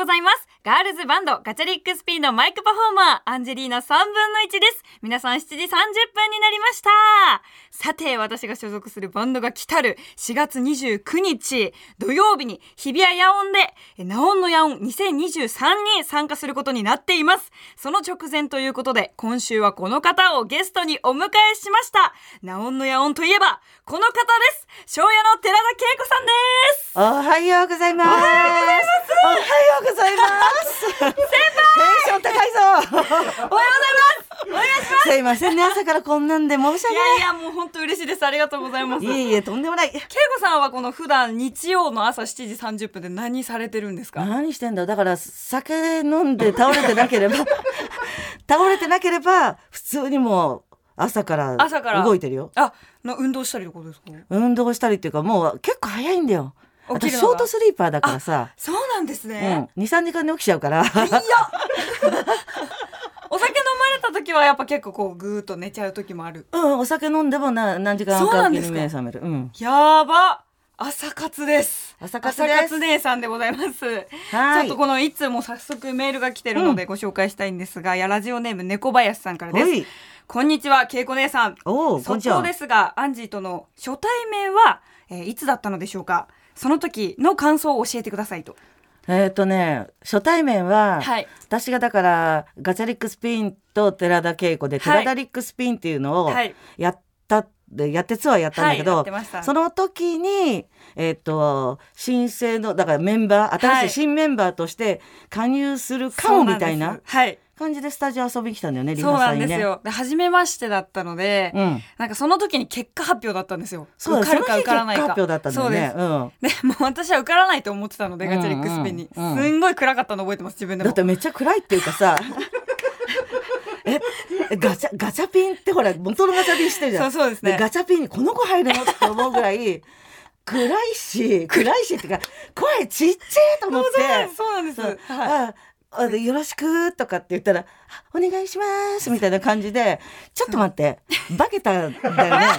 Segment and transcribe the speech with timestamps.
[0.00, 0.39] ございます。
[0.62, 3.96] ガールズバンドガチャリックスピンのマイクパフォーマー、アンジェリーナ3分
[4.34, 4.84] の1です。
[5.00, 6.90] 皆さん7時30分になりました。
[7.70, 17.50] さて、私が所属するバンドが来たる4月29日土曜日に日比谷野音で、えナオンの野音2023に参加することになっています。
[17.76, 22.12] その直前ということで、今週はこの方をゲストにお迎えしました。
[22.42, 24.18] ナオンの野音といえば、この方で
[24.84, 25.00] す。
[25.00, 26.32] 庄屋の寺田恵子さんで
[26.82, 26.92] す。
[26.98, 28.10] おはようございます。
[28.10, 29.40] おはよ
[29.80, 30.49] うございます。
[30.64, 31.12] 先輩。
[31.12, 31.22] テン
[32.04, 32.58] ション高いぞ。
[32.60, 34.50] おはようございます。
[34.50, 35.08] お願いします。
[35.10, 38.24] すいませんね、朝からこんなんで申しい訳やいや、もう本当嬉しいです。
[38.26, 39.04] ありがとうございます。
[39.04, 39.16] ない。
[39.16, 39.88] いえいえ、とんでもない。
[39.88, 44.24] 恵子さんはこの普段日曜の朝7時30分で何されてるんですか？
[44.24, 44.86] 何してんだ？
[44.86, 47.36] だから、酒飲んで倒れてなければ、
[48.48, 52.50] 倒れてなければ、普通にもう朝から朝から動いてるよ。
[52.56, 52.72] あ、
[53.04, 54.06] な運動したりってことですか？
[54.30, 56.54] 運動したりっていうか、もう結構早いんだよ。
[56.90, 58.50] 私、起きるのがショートスリーパーだからさ。
[58.56, 60.82] そうなんですうんね。、2、3時間で起きちゃうから。
[60.82, 60.90] いや
[63.32, 66.46] お酒飲まれた時はやっぱ結構こうぐーっと寝ちゃう時もある。
[66.50, 69.20] うん、お酒飲んでもな何時間かんですかに目覚める。
[69.20, 69.52] うん。
[69.58, 70.42] やば
[70.76, 71.96] 朝活です。
[72.00, 73.84] 朝活です朝活姉さんでございます。
[74.32, 79.86] はいちょっとこのいつも早速メールが来てるのでご紹介したいんですが、やラジオネーム猫林さんからです。
[80.26, 81.56] こんにちは、けいこ姉さん。
[81.64, 82.42] おう、こんにちは。
[82.42, 86.28] ですが、アンジーとの初対面は、えーいつだったのでしょうか？
[86.60, 88.54] その時の感想を教えてくださいと。
[89.08, 91.26] えっ、とね、初対面は、はい。
[91.46, 96.54] 私がだから、ガチャリックスピンと寺田恵子で、はい寺田リックスピンっていうのをはい。
[96.76, 100.66] やった、でやってツアーやったんだけど、はいその時に、
[100.96, 105.00] えっ、と、新生の、だからメンバー、新しい新メンバーとして
[105.30, 107.38] 加入するかもみたいなはい。
[107.60, 109.46] 感じでスタジオ遊びに来たんだよね、リそうなハーサルにね。
[109.46, 109.80] んですよ。
[109.84, 111.82] で、初めましてだったので、うん。
[111.98, 113.86] なんかその時に結果発表だったんですよ。
[113.98, 115.02] そうだ、受かるか受からないか。
[115.02, 115.92] 結果発表だったんだよね。
[115.94, 116.62] そうです。
[116.62, 119.10] で、もう私は受からないと思ってたので、うんうんガチャリックスピンに。
[119.14, 120.88] うんすんごい暗かったの覚えてます、自分でも。
[120.88, 122.16] だってめっちゃ暗いっていうかさ
[123.84, 124.00] え
[124.50, 129.82] えガチャガチャピンってほら元のガチャピンしてるじゃんそうそうですねガチャピンにこの子入るのって思うぐらい
[130.44, 132.20] 暗いし暗いしっていうか
[132.54, 133.90] 声ちっちゃいと思って
[134.36, 134.76] そうなんです。
[134.76, 135.08] そうなんです。
[135.08, 135.48] そうはい。
[135.48, 135.54] あ
[136.22, 137.64] よろしくとかって言ったらあ
[138.14, 138.64] 「お願いしま
[139.00, 140.00] す」みたいな感じで
[140.34, 141.00] 「ちょっと待って
[141.36, 142.54] 化けたんだよね」負けまし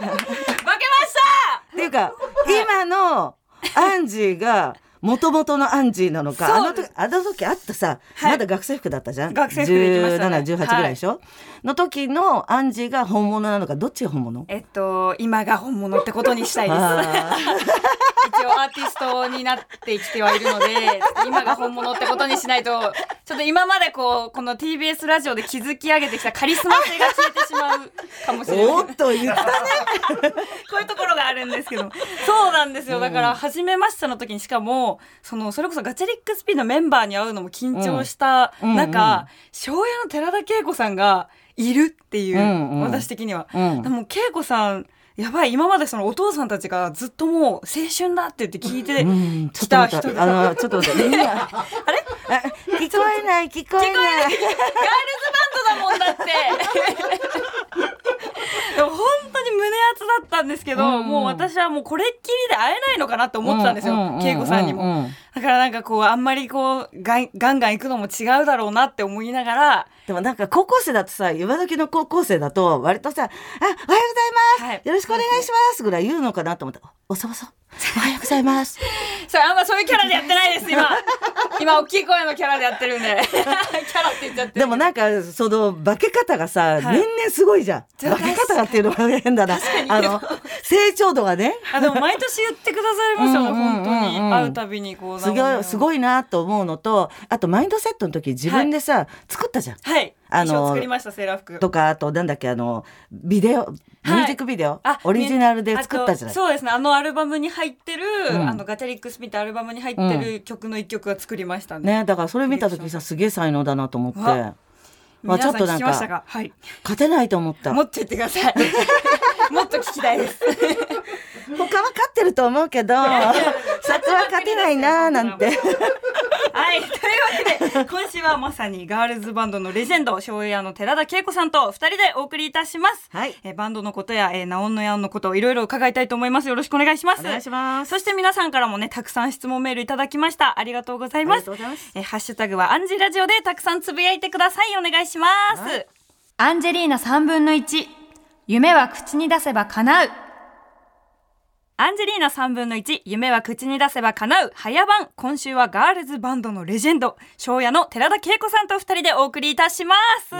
[0.00, 1.62] た！
[1.72, 2.12] っていうか
[2.48, 3.34] 今の
[3.74, 8.32] アンジーが元々のアンジーなのかあの時あの時あったさ、はい。
[8.32, 9.34] まだ学生服だったじゃん？
[9.34, 10.36] 学生服で行きましたね。
[10.38, 11.20] 1718ぐらいでしょ、
[11.64, 14.44] の時のアンジーが本物なのかどっちが本物？
[14.48, 16.78] えっと、今が本物ってことにしたいです。
[16.78, 17.36] あ
[18.26, 22.92] 一応アーティストになってきてはいるので、今が本物ってことにしないと、
[23.24, 27.92] ちょっと今までこう、この TBS ラジオで築き上げてきたカリスマ性が消えてしまう
[28.26, 28.74] かもしれーない。
[28.74, 29.50] おっと言ったね
[30.70, 31.90] こういうところがあるんですけど。
[32.26, 32.98] そうなんですよ。
[32.98, 42.80] だから、初めましての時にしかも、その、それこそガチャリックスピンのメンバーに会うのも緊張したうんうん中、庄屋の寺田恵子さんがいるっていう、うんうん。
[42.82, 43.46] 私的には。
[43.54, 43.82] うん。
[43.82, 47.60] でも恵子さんやばい今までそのお父さんたちがずっともう青
[47.96, 49.50] 春だって言って聞いて、うん。
[49.50, 50.02] ちょ来っと待って。
[50.02, 51.02] た人があのちょっと待って。
[51.02, 51.24] あ れ？
[51.28, 51.52] あ
[52.78, 54.22] 聞こえない聞こえない。
[54.22, 56.24] ガールズバンドだもんだって。
[58.76, 58.98] でも本
[59.32, 61.06] 当に胸熱だったんですけど、うんうん。
[61.06, 62.18] もう私はもうこれっきり
[62.50, 73.34] で会えないのかなって思ってたんですよ、恵子さんにも、だからなんかこうあんまりこうガンガン行くのも違うだろうなって思いながらでもなんか高校生だとさ、今時の高校生だと割とさ、あ、おはよ
[73.74, 73.96] うござい
[74.58, 76.80] ます、はいよろしくお願いしますぐらい言うのかなと思った。
[77.08, 77.46] おそばそ、
[77.96, 78.78] おはようございます。
[79.28, 80.88] それあんまそういうキャラでやってないです今。
[81.60, 83.20] 今大きい声のキャラでやってるんで。
[83.30, 83.44] キャ
[84.02, 86.82] ラって言っちゃってでもなんか、その化け方がさ、はい。
[86.82, 87.80] 年々すごいじゃん。
[87.82, 89.58] 化け方がっていうのが変だな。
[89.88, 90.22] あの、
[90.62, 91.54] 成長度がね。
[91.72, 94.32] あでも毎年言ってくださいますよね本当に。
[94.32, 99.76] 会うたびにこうすごい、すごいいなと思うのと、あとマインドセットの時自分でさ、作ったじゃん。
[99.82, 101.60] はいあの作りましたセーラー服。
[101.60, 103.72] とか、あとなんだっけ、あの、ビデオ、
[104.04, 106.34] ミュージックビデオ、あオリジナルで作ったじゃない。
[106.34, 106.70] そうですね。
[106.70, 108.48] あのアルバムに入ってる、うん。
[108.48, 114.63] あのガチャリックスピンってアルバムに入ってる曲の一曲が作りましたね、ね、だからそれ見た時さ、すげえ才能だなと思って。
[115.24, 117.72] まあちょっとなんか、かはい勝てないと思った。
[117.72, 118.54] もっと言ってください
[119.52, 120.38] もっと聞きたいです
[121.56, 125.46] 他は勝ってると思うけど、そこは勝てないな ーなんて。
[125.46, 126.80] はい。
[126.80, 133.08] というわけで、今週はまさにガールズバンドのレジェンド、昭和の寺田恵子さんと二人でお送りいたします。
[133.12, 136.48] はいえーバンドのことや、えー、ナオンのヤンのことをいろいろ伺いたいと思います。
[136.48, 137.20] よろしくお願いします。
[137.20, 140.58] お願いしますそして皆さんからもね、たくさん質問メールいただきました。
[140.58, 141.38] ありがとうございます。
[141.38, 144.76] ありがとうございますえーハッシュタグはアンジラジオでたくさんつぶやいてください。
[144.78, 145.13] お願いします。
[145.56, 145.86] はい
[146.36, 147.86] アンジェリーナ3分の1。
[148.48, 150.08] 夢は口に出せば叶う。
[151.76, 154.52] アンジェリーナ3分の1夢は口に出せば叶う。
[154.54, 155.08] 早番。
[155.16, 157.16] 今週はガールズバンドのレジェンド。
[157.36, 160.36] 庄屋の寺田恵子さんと二人でお送りいたします。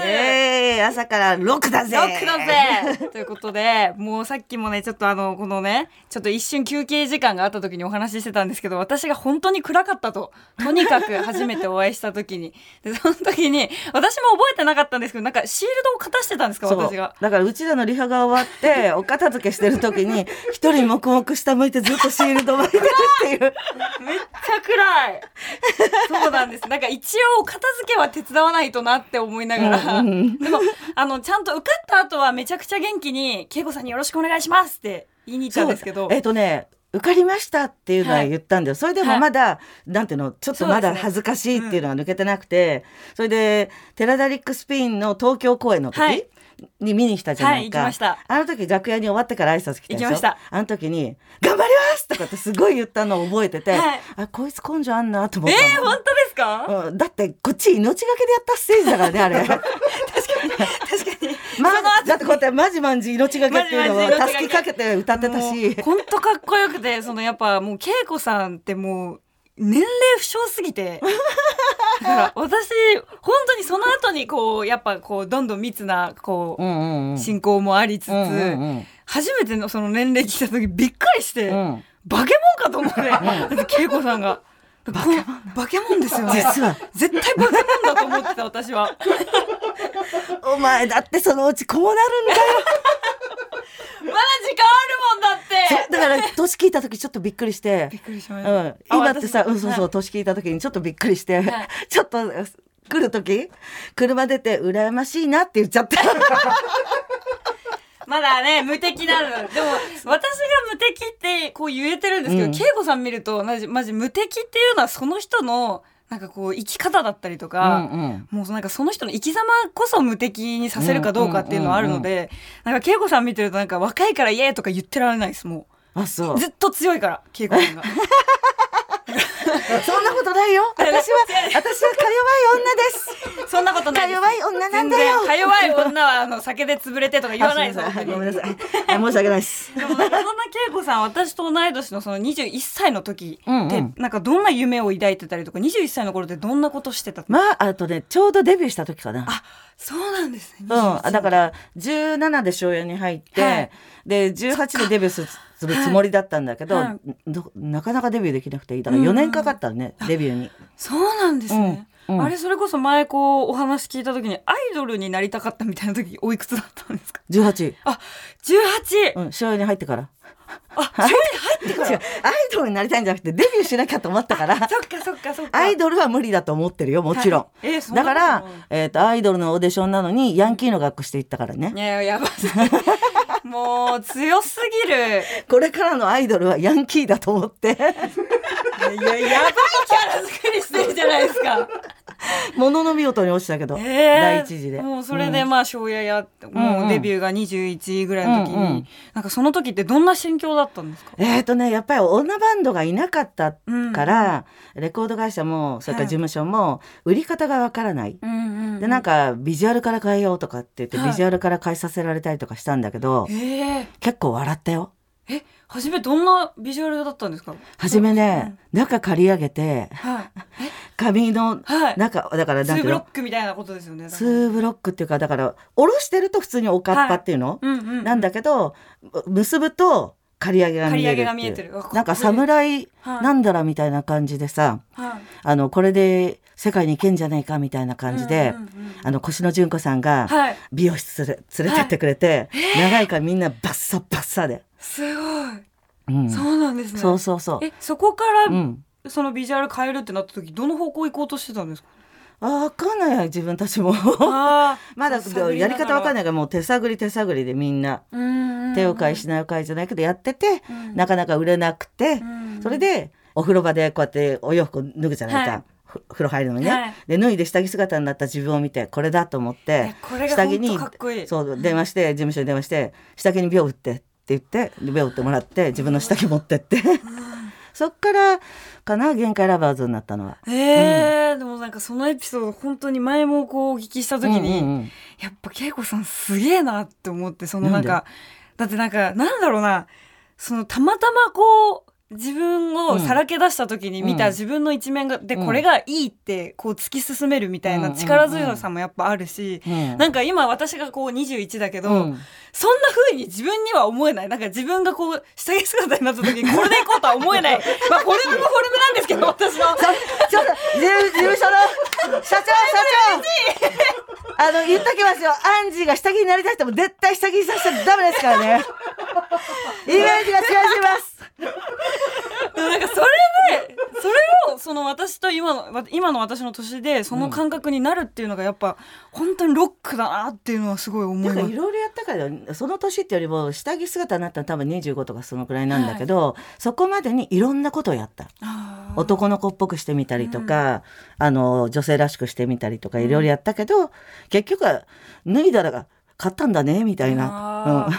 [0.81, 1.96] 朝からロックだぜ。
[1.96, 3.08] ロックだぜ。
[3.10, 10.31] ということでもうさっきもねちょっとあのこのねちょっと一瞬休憩時間があった時にお話ししてたんですけど私が本当に暗かったと。
[10.62, 12.54] とにかく初めてお会いした時に。
[12.84, 17.16] でその時に私も覚えてなかったんですけどなんかシールドをかたしてたんですか私が。
[17.20, 22.34] だからうちらのリハが終わってお片付けしてる時に一人黙々下向いてずっとシー。
[22.34, 25.20] ルド巻いてるっていうめっちゃ暗い。
[26.08, 26.68] そうなんです。
[26.68, 30.60] なんか一応片付けは手伝わないとなって思いながら、うんうんでも
[30.94, 42.84] あのちゃんと受かった後はめちゃくちゃ元気に恵子さんによろしくお願いしますって言いに行ったんですけど、えっ、とね受かりましたっていうのは言ったんだよ、それでもまだ、なんていうのちょっとまだ恥ずかしいっていうのは抜けてなくて。
[43.14, 46.28] そ,、れでテラダリックスピンの東京公演の時、はい
[46.81, 47.94] に見に来たじゃないか、はい
[48.26, 50.08] あの時楽屋に終わってから挨拶来たでしょ？
[50.08, 50.38] 行きました。
[50.50, 54.00] あの時に「頑張ります!」とかってすごい言ったのを覚えてて、はい。
[54.16, 55.69] あこいつ根性あんなと思えったの。
[55.69, 59.37] ー、本当ですか、うん、だってこっち命がけでやったステージだからねあれ。
[59.46, 59.61] 確か
[61.26, 64.49] にまその後にだってこうやってマジマンジ命がけっていうのをマジマンジ命がけ。
[64.49, 65.82] かけて歌ってたし。
[65.82, 69.20] 本当かっこよくてそのやっぱもう恵子さんってもう
[69.56, 69.86] 年齢
[70.18, 71.00] 不詳すぎて。
[72.02, 72.66] だから私
[73.22, 77.18] 本当にその後にこうやっぱこうどんどん密なこうんうんううん。
[77.18, 78.86] 進行もありつつ、うんうんうん。
[79.06, 81.84] 初めてのその年齢聞いた時びっくりして、うん。
[82.06, 84.40] バケモンかと思って、恵子さんが。
[84.84, 85.24] バケモン
[85.54, 86.32] バケモンですよね。
[86.34, 86.76] 実は。
[86.94, 88.94] 絶対バケモンだと思ってた私は。
[90.44, 92.40] お前だってそのうちこうなるんだよ
[93.54, 94.16] 時間ある
[95.12, 95.54] もんだって。
[95.90, 98.50] だから年聞いた時ちょっとびっくりしてびっくりしました。
[98.50, 102.18] うん、今ってさ、あうん、そうそう、はい年聞いた時にちょっとびっくりして、はい ちょっと
[102.88, 103.50] 来る時
[103.96, 106.02] 車出て羨ましいなって言っちゃった。
[108.06, 109.30] まだね無敵なの。
[109.30, 109.68] でも
[110.04, 110.18] 私が
[110.70, 117.88] 無敵ってこう言えてるんですけど、うん恵子さん見るとマジマジ無敵っていうのはその人のなんかこう生き方だったりとか。
[117.92, 119.42] うんもうなんかその人の生き様
[119.74, 122.30] こそ無敵にさせるかどうかっていうのはあるので、
[122.64, 126.38] なんか恵子さん見てるとなんか若いからイエーとか言ってられないですもあ、そうう。
[126.38, 127.82] ずっと強いから恵子さんが。
[129.84, 130.75] そんなことないよ。
[130.76, 131.16] 私は、
[131.55, 133.50] 私はか弱い女です。
[133.50, 134.02] そんなことない。
[134.02, 137.81] か弱い女なんだよか弱い女はあの酒で潰れてとか言わないです。
[137.81, 138.56] あすいません本当にごめんなさい。
[138.87, 139.75] あ申し訳ないです。
[139.75, 140.19] でもそんな
[140.69, 149.26] 恵子さん私と同い年のその21歳の時って、なんかどんな夢を抱いてたりとか21歳の頃ってどんなことしてたまあ、あとね、ちょうどデビューした時かな。
[149.28, 149.43] あ
[149.76, 150.67] そうなんですね。
[150.69, 153.70] うん、あだから17で庄屋に入って、はい
[154.06, 155.28] で18でデビューする
[155.64, 160.50] するつもりだったんだけど、はいどなかなかデビューできなくていいだから4年かかったのね、デビューに。
[160.76, 161.58] そうなんですね。
[161.58, 161.87] うんうん
[162.20, 167.99] あれそれこそ前こうお話聞いた時にアイドルになりたかったみたいな時おいくつだったんですか？18、あ
[169.14, 169.25] 18。
[169.25, 170.08] うん、庄屋に入ってから。
[170.76, 171.96] あそれに入ってから？
[172.28, 175.56] アイドルになりたいんじゃなくてデビューしなきゃと思ったからそっかそっかそっか。
[175.58, 182.52] アイドルは無理だと思ってるよもちろん、はいえーだから、えー、とアイドルのオーディションなのにヤンキーの学校していったからねいややばすぎ
[183.44, 185.23] もう強すぎる。
[185.49, 188.00] これからのアイドルはヤンキーだと思っていややばい
[188.99, 189.19] キャ
[190.23, 191.69] ラ作りしてるじゃないですか。
[192.56, 194.20] ものの見事に落ちたけど、えー。
[194.20, 194.80] 第一次で。
[194.82, 195.48] もうそれでうん。
[195.48, 201.12] まあ庄屋やって、んもうデビューが21ぐらいの時に、うんうんなんかその時ってどんな心境だったんですか？
[201.18, 203.52] えーとねやっぱり女バンドがいなかった
[203.93, 211.08] から、レコード会社もそれからはい事務所も売り方がわからない、うんうんでなんかビジュアルから変えようとかって言って、はい。
[211.08, 214.90] ビジュアルから変えさせられたりとかしたんだけど、ええ結構笑ったよ。
[215.28, 215.43] え
[215.74, 217.52] 初めどんなビジュアルだったんですか？
[217.78, 220.31] 初めね、中刈り上げてはい。
[220.96, 221.98] 髪のはい。
[221.98, 224.08] 中だからなんブロックみたいなことですよね。
[224.08, 228.04] ツーブロックっていうかだから下ろしてると普通におかっぱっていうの、うんうん。
[228.04, 228.76] なんだけど
[229.26, 231.05] 結ぶと刈り上げが見
[231.46, 235.22] えるっててるなんか侍はいなんだらみたいな感じでさ、はい。
[235.43, 240.56] あのこれで世界に行けんじゃないかみたいな感じで、うんうんうんあの腰野純子さんがはい。
[240.72, 245.62] 美容室連れ連れてってくれて、長いからみんなバッサバッサで、すごい。
[246.08, 247.00] うん、そうなんですね。
[247.00, 251.88] そうそうそうえそこから、うんそのビジュアル変えるってなった時どの方向行こうとしてたんですか？
[252.46, 253.94] あ分かんないよ自分たちも。
[254.20, 255.17] あ まだ
[255.53, 258.74] やり方わかんないからもう手探り手探りでみんなあ。
[258.74, 260.94] 手を変え品を変えじゃないけどやってて、うん。
[260.94, 262.60] なかなか売れなくて、うん。
[262.63, 265.63] それでお風呂場でこうやってお洋服を脱ぐじゃないか、はい。
[265.86, 266.94] ふ風呂入るのにね、はい。
[267.06, 269.94] で脱いで下着姿になった自分を見てこれだと思って
[270.29, 270.79] 下着に
[271.27, 276.82] そう電話して事務所に電話して下着に秒打ってって言ってで秒打ってもらって自分の下着持ってって
[277.74, 278.40] そっから
[278.84, 280.38] かな限界ラバーズになったのは。
[280.46, 284.90] えーでもなんかそのエピソード本当に前もこうお聞きした時に、うんうんうん。
[285.20, 288.04] やっぱ恵子さんすげえなって思ってそのなんなか
[288.56, 289.88] だってなんかなんだろうな
[290.38, 294.31] そのたまたまこう自分をさらけ出した時に見たうん。
[294.31, 295.46] 自分の一面が、でうん。
[295.46, 299.96] これがいいってこう突き進めるみたいなうん力強さもやっぱあるし、うん。
[299.96, 302.19] なんか今私がこう21だけど、うん。
[302.53, 304.29] そんな風に自分には思えない。
[304.29, 307.55] なんか自分がこう下着姿になった時にこれでいこうとは思えない。
[307.91, 309.65] まあフォルムもフォルムなんですけど 私の。
[309.75, 311.46] ちょっと事務所
[312.11, 312.44] の社長社
[313.17, 313.25] 長。
[314.37, 315.31] あの言っときますよ。
[315.31, 318.65] アンジーが下着になりたい人も絶対下着にさせちゃダメですからね。
[319.87, 323.06] イメージが違いますなんかそれ
[323.67, 324.14] でそれ
[324.55, 328.76] をその私と今のわ今の私の年でその感覚になるっていうのがやっぱ
[329.10, 331.36] 本当にロックだなっていうのはすごい思います。
[331.36, 331.56] なんかい。
[331.56, 338.29] ろいろやったからその年ってよりも下着姿になったの多分25とかそのくらいなんだけど、そこまでにいろんなことをやった。
[338.96, 340.82] 男の子っぽくしてみたりとか、
[341.19, 343.91] あの女性らしくしてみたりとかいろいろやったけど、
[344.29, 344.84] 結局は
[345.26, 345.86] 脱いだら
[346.24, 347.28] 買ったんだねみたいな。
[347.66, 347.90] あ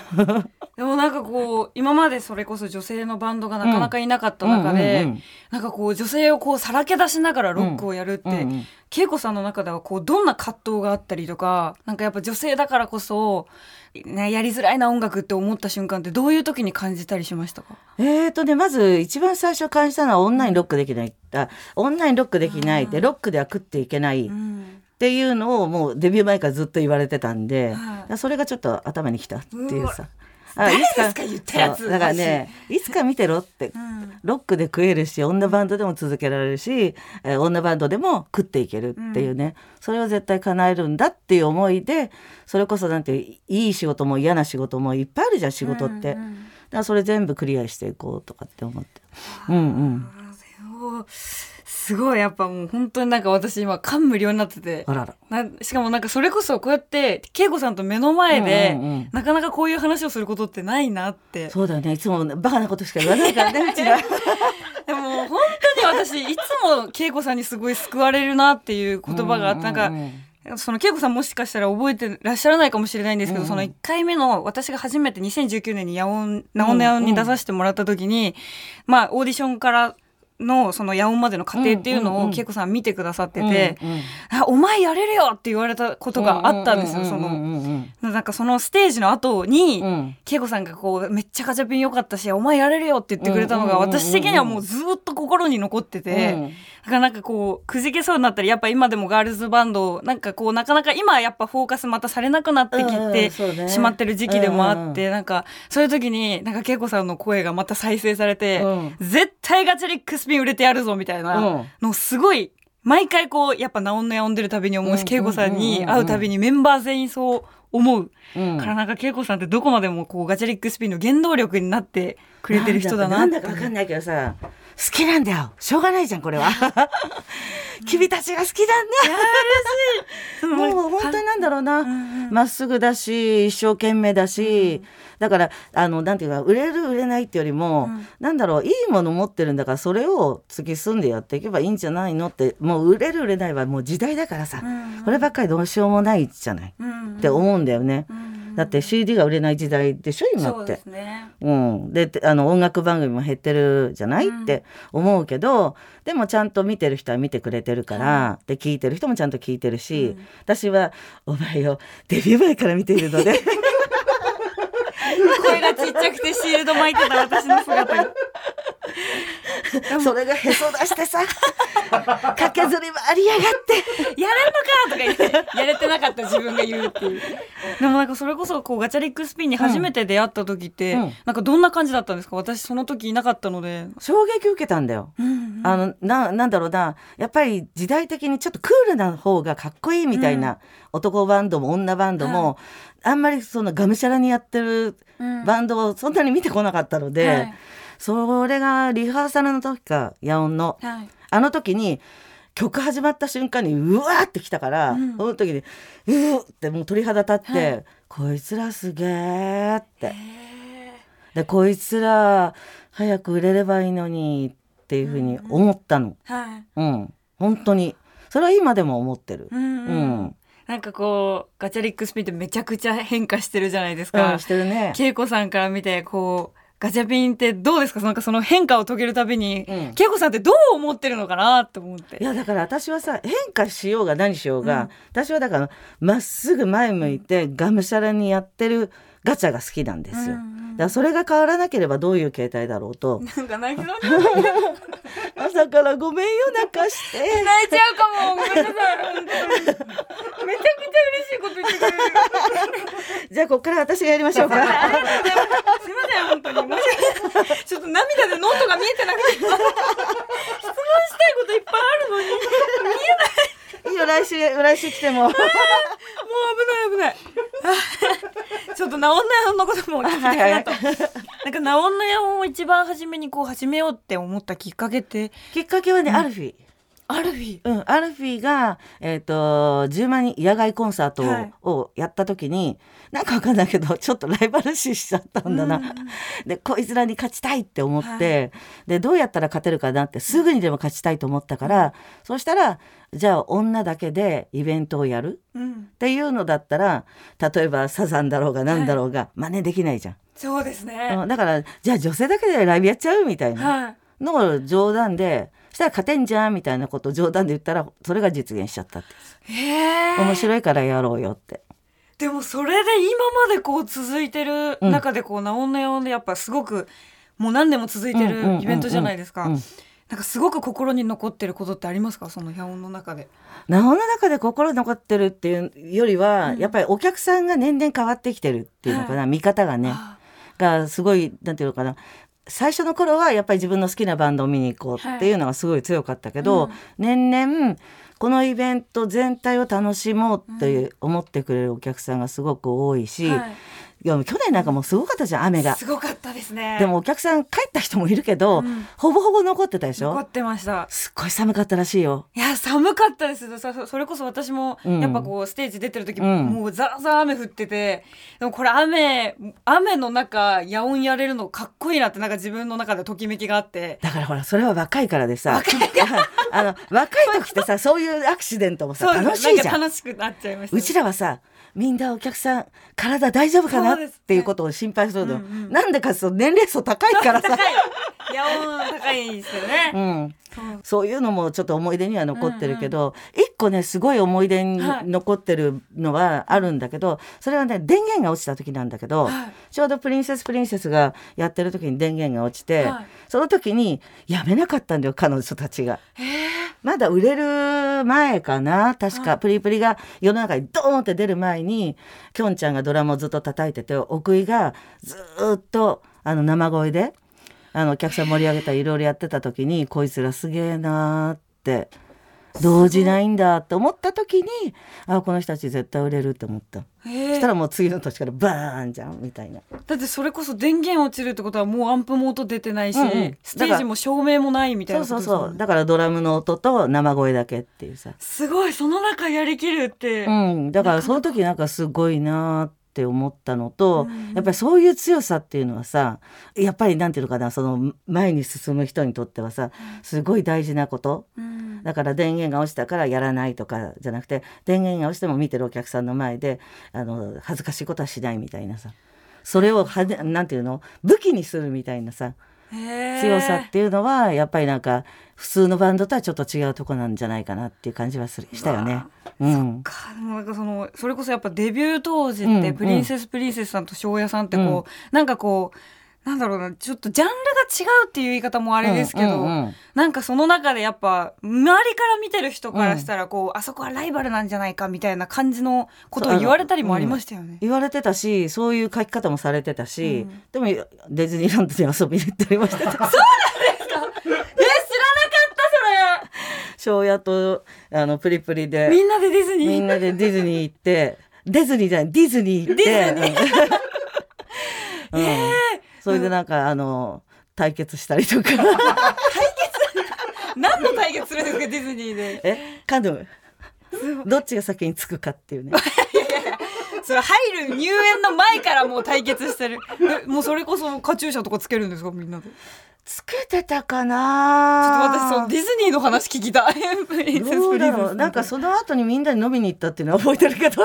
[0.75, 5.21] でもなんかこう今までそれこそ女性のバンドがなかなかいなかった中で、うんうんうん。
[5.51, 8.65] なんかこう女性をこうさらけ出しながらロックをやるって、うんうん
[8.97, 13.45] 恵子さんの中ではこうどんな葛藤があったりとかなんかやっぱ女性だからこそ、
[14.05, 17.75] ね、やりづらいな音楽って思った瞬間ってどういう時に感じたりしましたか？
[17.97, 21.13] えーとね、まず一番最初感じたのはオンラインロックできない。
[21.33, 24.27] あオンラインロックできないで、ロックでは食っていけない。
[24.27, 28.17] っうんていうのをもうデビュー前からずっと言われてたんで、はい。
[28.17, 30.07] それがちょっと頭にきたっていうさ。
[30.55, 31.89] 誰いつですか言ったやつ。
[31.89, 33.73] だからね、いつか見てろって。
[33.75, 34.13] うん。
[34.23, 42.09] ロックで食えるし女バンドでも続けられるし、えー女バンドでも食っていけるっていうね、それを絶対叶えるんだっていう思いで
[42.45, 46.37] それこそなんていういい仕事も嫌な仕事もいっぱいあるじゃん仕事って、だかうんうん。
[46.71, 49.01] らそれ全部クリアしていこうとかって思って。
[49.49, 50.07] うんうん
[51.67, 54.83] すごいやっぱもう本当になんか私今感無量になってて。
[54.85, 55.15] あらら。
[55.29, 59.09] なしかもなんかそれこそこうやって恵子さんと目の前で、うんうんうん。
[59.11, 61.49] なかなかこういう話をすることってないなって。
[61.49, 61.93] そうだよね。
[61.93, 63.97] いつもバカなことしか言わないからね うちら。
[63.97, 65.39] でも本
[65.83, 69.95] 当に私いつも恵子さんにすごい救われるなっていう言葉があってなんかうう
[70.51, 70.57] うん。
[70.57, 73.43] その恵子さんもしかしたら覚えてらっしゃらないかもしれないんですけど、うん。
[73.43, 78.35] うんその1回目の私が初めて2019年にヤオンナオンネヤオンに出させてもらった時に、
[78.85, 79.95] まあオーディションから
[80.39, 87.27] のそのヤオンまでの過程っていうのを恵子さん見てくださってて、うんうんあお前やれるよって言われたことがあったんですよ、その。
[87.27, 89.87] うんなんかそのステージの後に、うん。
[89.87, 96.49] うん恵子さんがこうめっちゃガチャピン良かったしお前やれるよって言ってくれたのが私的にはもうずっと心に残ってて、うん。
[96.49, 96.53] だ
[96.85, 103.31] からなんかこうくじけそうになったりやっぱ今でもガールズバンドなんかこうなかなか今はやっぱフォーカスまたされなくなってきて
[103.69, 108.95] しまってる時期でもあうんって、なんかそういう時になんか恵子さんの声がまた再生されて、うん。
[108.99, 112.51] 絶対ガチャリックスピン売れてやるぞみたいなのすごい
[112.83, 115.13] 毎回こうやっぱナオンネ呼んでるたびに思うし、うん。
[115.13, 118.11] 恵子さんに会うたびにメンバー全員そう思う。
[118.35, 118.57] うん。
[118.57, 124.35] からなんか恵子さんってどこまでもこうガチャリックスピンの原動力になってくれてる人だななんってだかわかんないけどさ
[124.77, 125.53] 好きなんだよ。
[125.59, 126.49] しょうがないじゃんこれは。
[127.87, 128.87] 君たちが好きなん
[130.51, 131.83] だ もう本当になんだろうな。
[132.29, 134.81] まっすぐだし一生懸命だし、
[135.19, 138.07] だからあのなんていうか売れる売れないってよりも、うん。
[138.19, 147.15] なんだろういいもの持ってるんだからそれを突き進んでやっていけばいいんじゃないのってもう売れる売れないはもう時代だからさ、うんこればっかりどうしようもないじゃない、うん。
[147.17, 150.81] って思うんだよね、うんだって CD が売れない時代でしょ今って。
[150.83, 151.31] そうね。
[151.41, 154.43] うん、であの音楽番組も減ってるじゃない、うん。
[154.43, 160.27] って思うけどでもちゃんと見てる人は見てくれてるから、で聞いてる人もちゃんと聞いてるし、うん。
[160.41, 160.91] 私は
[161.25, 163.39] お前をデビュー前から見ているので。
[165.45, 168.13] 声がちっちゃくてシールド巻いてた私の姿が。
[170.03, 171.19] それがへそ出してさ
[172.37, 174.21] 駆けずり回りやがって。
[174.21, 175.15] やれんのかとか言っ
[175.53, 177.21] てやれてなかった自分が言うっていう。
[177.79, 181.13] でもなんかそれこそこうガチャリックスピンに初めて出会った時って、うん。
[181.25, 182.35] なんかどんな感じだったんですか？
[182.35, 185.13] 私その時いなかったので、衝撃受けたんだよ。
[185.19, 186.95] うんあのななんだろうな。
[187.17, 190.57] やっぱり時代的にちょっとクールな方がかっこいいみたいな、
[190.93, 192.57] 男バンドも女バンドも、
[193.03, 195.45] あんまりそのがむしゃらにやってるうん。
[195.45, 197.53] バンドをそんなに見てこなかったので、はい
[197.97, 200.77] それがリハーサルの時か野音の。
[200.81, 201.09] はい。
[201.31, 201.99] あの時に
[202.53, 205.17] 曲始まった瞬間にうわーってきたから、うん。
[205.17, 207.83] その時にうーってもう鳥肌立って、はい。
[208.07, 210.13] こいつらすげーって。
[211.33, 212.53] でこいつら
[212.91, 216.15] 早く売れればいいのにっていうふうに思ったの。
[216.23, 216.63] はい。
[216.77, 217.95] うん、本当に。
[218.29, 219.49] それは今でも思ってる。
[219.51, 219.87] うんうん。
[219.87, 219.91] う
[220.23, 220.35] ん。
[220.67, 224.93] なんかこうガチャリックスピンってめちゃくちゃ変化してるじゃないですうんか、してるね。
[224.97, 227.99] 恵子さんから見てこうガチャピンってどうですか？
[228.01, 229.75] なんかその変化を遂げるたびに、うん。
[229.99, 232.17] 恵子さんってどう思ってるのかなって思って。
[232.21, 234.89] いやだから私はさ変化しようが何しようが、うん。
[235.11, 238.91] 私はだからまっすぐ前向いてがむしゃらにやってる
[239.23, 240.35] ガチャが好きなんですよ。
[240.35, 243.21] うんうんからそれが変わらなければどういう形態だろうと。
[243.37, 244.45] なんか泣きそうに
[245.35, 247.19] 朝からごめんよ泣かして。
[247.19, 248.35] 泣いちゃうかも。
[248.35, 251.97] ごめんなさいめちゃくちゃ嬉しいこと言ってくれる。
[253.31, 254.55] じゃあここから私がやりましょうか。
[254.55, 254.77] すいま
[256.07, 256.55] せん本当に。
[257.65, 259.33] ちょっと涙でノートが見えてなくて。
[259.33, 259.67] 質問したい
[261.39, 262.27] こといっぱいあるのに。
[262.27, 262.95] もうい
[263.91, 265.29] いよ来週来週来ても。
[265.33, 267.15] 危ない危ない。
[268.69, 270.71] あ ちょっとナオンナヤンのことも聞きたいなと。
[270.71, 270.77] な
[271.51, 275.31] んかナオンナヤンを一番初めにこう始めようって思ったきっかけって？
[275.53, 276.53] きっかけはね、アルフィー。
[277.07, 277.69] アルフィー？
[277.69, 279.33] うん、アルフィーが、えっ、と、
[279.87, 281.23] 10万人野外コンサート
[281.61, 281.99] を,、はい。
[282.01, 282.77] やった時に、
[283.11, 285.81] なんかわかんないけど、 ちょっとライバル視しちゃったんだな。
[286.45, 288.51] で、こいつらに勝ちたいって思って、
[288.87, 291.93] で、どうやったら勝てるかなって、すぐにでも勝ちたいと思ったから、
[292.23, 292.79] そうしたら、
[293.13, 297.05] じゃあ女だけでイベントをやるうんっていうのだったら、
[297.39, 300.15] 例えばサザンだろうが何だろうが、真似できないじゃん。
[300.35, 303.83] そうですねうんだから、じゃあ女性だけでライブやっちゃうみたいな。
[303.83, 309.09] はいのを冗談で、したら勝てんじゃんみたいなことを冗談で言ったら、それが実現しちゃったって。
[310.21, 311.63] 面白いからやろうよって。
[312.17, 313.11] でもそれで今
[313.47, 316.87] までこう続いてる中でこう、ナオンナヤンでやっぱすごく
[317.37, 319.47] もう何年も続いてるイベントじゃないですか。
[319.47, 319.59] うん
[320.07, 322.29] なんかすごく心に残ってることってありますか？
[322.29, 323.27] そのヤオンの中で。
[323.67, 326.59] なおの中で心残ってるっていうよりは、うん。
[326.59, 329.91] やっぱりお客さんが年々変わってきてるっていうのかな、見方がね。
[329.91, 330.19] あ
[330.59, 331.95] がすごいなんていうのかな。
[332.47, 336.71] 最初の頃はやっぱり自分の好きなバンドを見に行こうっていうのがすごい強かったけど、うん。
[336.99, 337.75] 年々
[338.25, 343.51] このイベント全体を楽しもうっていう思ってくれるお客さんがすごく多いし、はい
[344.05, 345.75] いや去年なんかもうすごかったじゃん雨が。
[345.75, 346.77] すごかったですね。
[346.77, 348.87] でもお客さん帰った人もいるけど、うん。
[348.97, 350.09] ほぼほぼ残ってたでしょ？
[350.13, 350.85] 残ってました。
[350.91, 352.27] すっごい寒かったらしいよ。
[352.35, 353.47] いや寒かったです
[353.87, 354.99] それこそ私もうん。
[354.99, 356.45] やっぱこうステージ出てる時、うん。
[356.45, 358.05] もうザラザラ雨降ってて
[358.39, 359.35] でもこれ雨
[359.65, 363.97] 雨の中野音やれるのかっこいいなってなんか自分の中でときめきがあって。
[364.03, 365.63] だからほらそれは若いからでさ。
[366.51, 369.81] あの若い時ってさそういうアクシデントもさ 楽しいじゃん。
[369.81, 371.39] 楽しくなっちゃいましたうちらはさ
[371.75, 373.93] みんなお客さん体大丈夫かな？
[373.93, 375.71] っていうことを心配するの、うんうん。
[375.71, 377.49] なんでかその年齢層高いからさ。
[377.49, 377.73] 高い。
[378.33, 380.35] 野音高いですよね、うん、
[380.83, 389.53] そういうのもちょっと思い出には残ってるけど、一個ねすごい思い出にはい残ってるのはあるんだけど、それはね電源が落ちた時なんだけど、はい。
[389.71, 393.05] ちょうどプリンセスプリンセスがやってる時に電源が落ちて、はい。
[393.27, 395.99] その時にやめなかったんだよ彼女たちが。
[396.83, 401.97] まだ売れる前かな確か、プリプリが世の中にドーンって出る前に
[402.31, 407.13] きょんちゃんがドラムをずっと叩いてて奥井がずーっとあの生声で
[407.77, 411.89] あのお客さん盛り上げたりいろいろやってた時にこいつらすげえなーって
[412.61, 414.49] 動じないんだって思った時に
[415.07, 416.85] あこの人たち絶対売れるって思った。
[417.03, 419.59] そしたらもう次の年からバーンじゃんみたいな。
[419.85, 423.37] だってそれこそ電源落ちるってことはもうアンプも音出てないし、うんうん。
[423.43, 425.43] ステージも照明もないみたいそうなことですもんね。
[425.43, 428.13] そうそうだからドラムの音と生声だけっていうさ。
[428.19, 436.19] すごいその中やりきるって、うん、だからその時なんかすごいなって思ったのと、うんやっぱりそういう強さっていうのはさ
[436.55, 439.71] やっぱりなんていうのかなその前に進む人にとってはさ
[440.03, 441.25] すごい大事なこと。
[441.37, 441.83] うん。
[441.83, 446.59] だから電源が落ちたからやらないとかじゃなくて電源が落ちても見てるお客さんの前で
[446.93, 448.91] あの恥ずかしいことはしないみたいなさ。
[449.43, 450.81] それをはでなんていうの？
[451.03, 452.33] 武器にするみたいなさ
[452.71, 455.03] 強さっていうのはやっぱりなんか
[455.35, 459.03] 普通のバンドとはちょっと違うとこなんじゃないかなっていう感じはするしたよね。
[459.39, 459.91] うん、か。
[460.15, 465.77] でもなんかそのそれこそやっぱデビュー当時ってうんプリンセスプリンセスさんと庄屋さんってこう、なんかこう
[466.25, 469.75] なんだろうなちょっとジャンルが違うっていう言い方もあれですけど、うんうんうん。
[469.93, 477.59] なんかその中でやっぱ周りから見てる人からしたらこう、あそこはライバルなんじゃないかみたいな感じのことを言われたりもありましたよね。
[477.61, 480.41] 言われてたしそういう書き方もされてたし、うん。
[480.51, 482.89] でもディズニーランドに遊びに行ったりもしてた。
[482.89, 483.11] え知らなかっ
[486.23, 488.85] た庄屋とあのプリプリで。
[488.85, 489.67] それみんなでディズニー。
[489.67, 491.19] みんなでディズニー行って。
[491.45, 492.83] ディズニーじゃないディズニー行って。
[492.83, 493.35] ディズ
[495.13, 495.21] うん。
[495.21, 497.23] う んそれでなんかあの
[497.55, 498.51] 対決したりとか。
[500.55, 502.41] 何の対決するんですかディズニーで。
[502.43, 503.25] えカヌー
[504.23, 505.71] どっちが先に着くかっていうね。
[507.03, 509.79] それ入る入園の前からもう対決してる。
[510.23, 512.43] えもうそれこそカチューシャとかつけるんですかみんなで。
[512.43, 512.51] ちょ
[513.03, 517.39] つけてたかっとな私そのディズニーの話聞きたい。
[517.39, 518.15] どうだろう。
[518.15, 520.83] なんかその後にみんなで飲みに行ったっていうのは覚えてるけど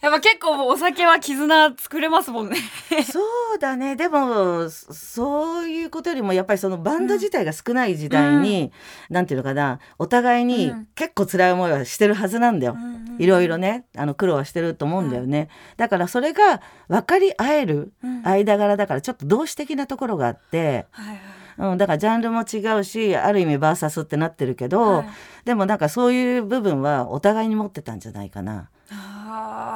[0.00, 2.56] やっぱ結構お酒は絆作れますもんね。
[3.04, 3.20] そ
[3.54, 3.96] うだね。
[3.96, 8.72] でもそそういうことよりもやっぱりそのバンド自体が少ない時代に、
[9.10, 9.78] なんていうのかな。
[9.98, 10.88] お互いにうん。
[10.94, 12.76] 結構辛い思いはしてるはずなんだよ。
[12.78, 13.84] うんいろいろね。
[13.98, 18.22] あの苦労はしてると思うんだよね、だからそれが分かり合えるうん。
[18.26, 21.18] 間柄だからちょっと同志的なところがあって、はいはい。
[21.72, 25.06] うん、だからジャンルも違うしある意味バーサスってなってるけど、はい。
[25.44, 28.70] でもなんかそういう部分はお互いに持ってたんじゃないかな。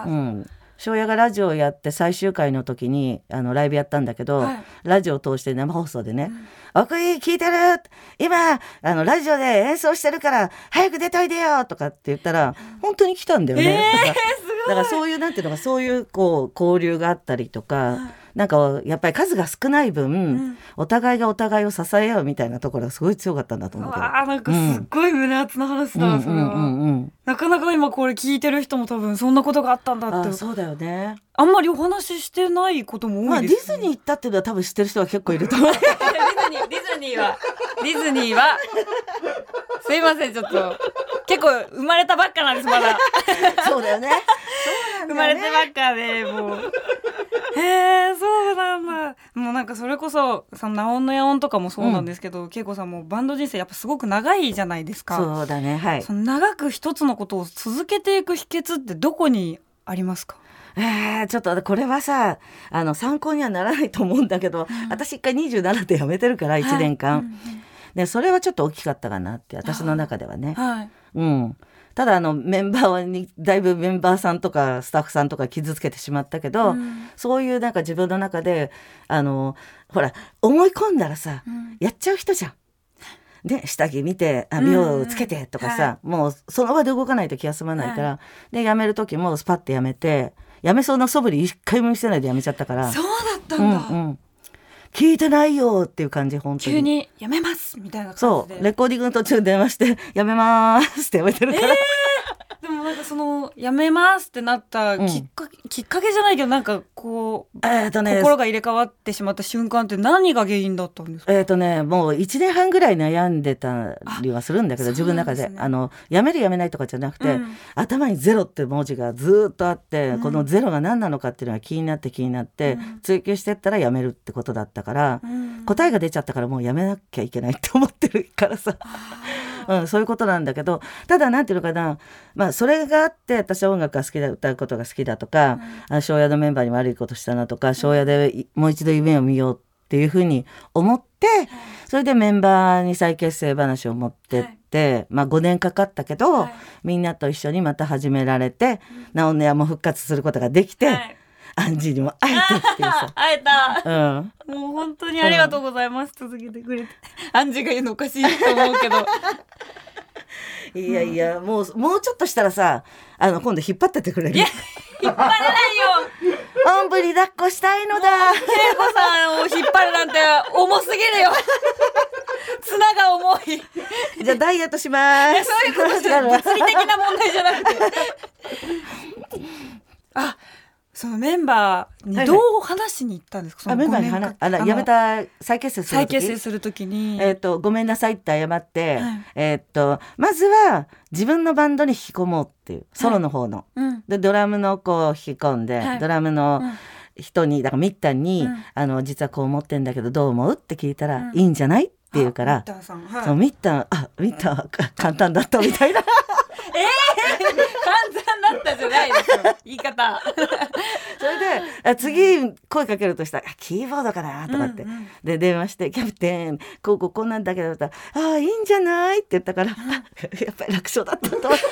[0.07, 0.47] うん。
[0.77, 4.65] 庄屋がラジオをやって最終回の時にあのライブやったんだけど、はい。
[4.83, 6.31] ラジオを通して生放送でね
[6.75, 7.53] 「奥井聞いてる
[8.19, 13.83] 今あのラジオで演奏してるから早く出といでよ!」とかって言ったら本当に来たんだよね。
[13.93, 14.15] だから
[14.67, 17.99] だからそういうなんていうのかそういうこう交流があったりとか、
[18.35, 24.05] なんかやっぱり数が少ない分、んお互いがお互いを支え合うみたいなところがすごい強かったんだと思うけど。
[24.05, 31.17] あーなんかすっごい胸熱な話だ、うんそれは、うんうんうんなかなか今これ聞いてる人も多分そんなことがあったんだってあそうだよね。
[31.33, 35.73] あんまりお話ししてないこともまあディ多いです、ズニー行ったっていうのは多分知ってる人は結構いると思う。
[36.55, 37.39] ディズニーディズニーは。
[37.83, 38.59] ディズニーは。
[39.87, 40.79] すいませんちょっと。
[41.27, 42.99] 結構生まれたばっかなんですまだ。
[43.67, 44.11] そうだよね。
[45.09, 46.73] 生まれてばっかでもう。
[47.57, 49.17] へえそうなんだ。
[49.35, 55.17] もうなんかそれこそそのナオンのヤオンとかもそうなんですけど、恵子さんもバンド人生やっぱすごく長いじゃないですか。
[55.17, 55.77] そうだね。
[55.77, 56.03] はい。
[56.03, 56.13] そ。
[56.13, 60.37] の長く一つのことを続けていく秘訣ってどこにありますか？
[60.77, 62.39] えー、ちょっとこれはさ
[62.71, 67.25] あの参考にはならないと思うんだけど、私一回27で辞めてるから1年間、はい
[67.95, 70.55] でそれはちょっと大きかったかなって私の中ではね。
[70.55, 70.91] はい。
[71.15, 71.57] うん、
[71.95, 77.09] ただあのメンバーにだいぶメンバーさんとかスタッフさんとか傷つけてしまったけど、うん。
[77.17, 78.73] そういうなんか自分の中で
[79.07, 79.57] あの
[79.89, 81.77] ほら思い込んだらさ、うん。
[81.79, 82.53] やっちゃう人じゃん。
[83.45, 88.19] で下着見てあ美容つけてとかさ、うんはもうその場で動かないと気が済まないから、
[88.51, 90.33] で辞める時もスパッて辞めて
[90.65, 92.91] 辞めそうな素振り一回も見せないで辞めちゃったから。
[92.91, 94.19] そうだったうんんだ、うん、
[94.95, 96.77] 聞いてないよっていう感じ本当に。
[96.77, 98.55] 急にやめますみたいな感じで。
[98.57, 98.65] そう。
[98.65, 101.75] レコーディングの途中電話して「やめます」ってやめてるから、
[102.63, 111.33] でもなんかそのやめますってなったきっかけ、きっかけじゃないけどなんかこうえっとね心が入れ替わってしまった瞬間って何が原因だったんですか？
[111.33, 115.49] えっ、とねもう1年半ぐらい悩んでたりはするんだけどあ自分の中で。
[115.49, 115.57] ね。
[115.59, 117.57] あのやめるやめないとかじゃなくて、うん。
[117.75, 120.21] 頭に「ゼロ」って文字がずーっとあって、うん。
[120.21, 123.01] この「ゼロ」が何なのかっていうのが気になって気になって、うん。
[123.03, 125.65] 追求してったらやめるってことだったから、うん。
[125.67, 128.77] 答えが出ちゃったからもうやめなきゃいけないって思ってるからさ。
[129.69, 131.99] うん、そういうことなんだけどただなんていうのかな、
[132.35, 141.27] まあ、それがあって私は音楽が好きだ歌うことが好きだとか、あ庄屋のメンバーに悪いことしたなとか庄屋でいもう一度夢を見ようっていうふうに思って
[141.89, 146.55] それでメンバーに再結成話を持ってって、まあ、5年かかったけど、はい。
[146.83, 148.81] みんなと一緒にまた始められて
[149.15, 151.17] 「なおねや」も復活することができて、はい
[151.57, 153.13] アンジーにも会えてっていうさ。
[153.15, 153.83] 会えた。
[153.85, 154.33] うん。
[154.61, 156.89] もう本当にありがとうございます、続けてくれて。
[157.33, 159.07] アンジが言うのおかしいと思うけど。
[160.75, 162.83] いやいや、もう、もうちょっとしたらさ、
[163.19, 164.39] あの、今度引っ張ってってくれる？
[164.39, 166.37] 引っ張れないよ。
[166.81, 168.33] おんぶに抱っこしたいのだ。
[168.33, 168.35] 恵
[168.77, 170.19] 子さんを引っ張るなんて
[170.55, 171.33] 重すぎるよ。
[172.63, 173.63] 綱が重い。
[174.25, 175.45] じゃあダイエットします。
[175.45, 177.77] そういうことじゃ物理的な問題じゃなくて。
[180.15, 180.37] あ
[180.95, 189.25] そのメンバーにどう話しに行ったんですか、そあ、のメンバーに5年間話、あら、のやめた、再結成する再時結成するときに、えっ、と、ごめんなさいって謝って、はい。
[189.35, 193.65] えっ、と、まずは自分のバンドに引き込もうっていう、ソロの方の。
[193.75, 194.05] うん。
[194.07, 195.99] で、ドラムの子を引き込んで、はい。
[195.99, 196.73] ドラムのうん。
[197.17, 198.65] 人に、だからミッタンに、うん。
[198.75, 200.53] あの、実はこう思ってんだけど、どう思う？
[200.55, 201.39] って聞いたら、うん。
[201.39, 201.87] いいんじゃない？
[201.87, 203.05] って言うかあらミッ、ターさん。
[203.07, 203.25] はい。
[203.25, 206.01] そのミッタン、あ、ミッタンはか簡単だったみたいな。
[206.75, 209.57] 簡単だったじゃないですよ。
[209.65, 210.23] 言い方。
[211.19, 219.75] それであ次声かけるとしたらあ「キーボードかな?」とかって、うんうんで電話して「キャプテンこうこうこうなんだけど」ったら「ああいいんじゃない?」って言ったから、あ
[220.45, 221.37] やっぱり楽勝だったと。
[221.49, 221.65] 思って。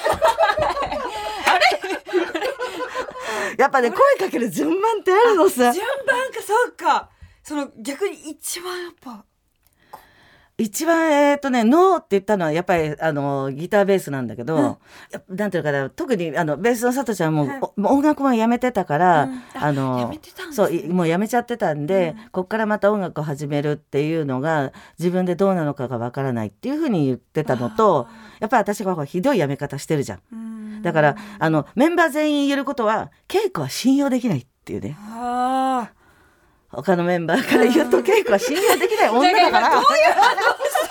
[3.59, 5.73] やっぱね声かける順番ってあるのさ。
[5.73, 7.11] 順番かそうか。
[7.43, 9.25] その逆に一番やっぱ
[10.59, 15.37] 一番えっ、とね「ノー」って言ったのはやっぱりあのギターベースなんだけど、うん。
[15.37, 17.61] なんていうのかな特にあのベースの佐藤ちゃんも、はい。
[17.83, 19.35] 音楽もやめてたから、うん。
[19.55, 20.13] ああの
[20.53, 22.29] そういもうやめちゃってたんで、うん。
[22.31, 28.07] こっからまた音楽を始めるっていうのが自分でどうなのかがわからないっていうふうに言ってたのと
[28.41, 30.21] やっぱり私がひどいやめ方してるじゃん。
[30.33, 30.83] うん。
[30.83, 34.97] だからあのメンバー全員言えることは稽古は信用できないっていうね。
[34.99, 35.91] あ
[36.73, 39.71] 他のメンバーから言うと稽古は信用できない 女だから。
[39.71, 40.45] どういう反応し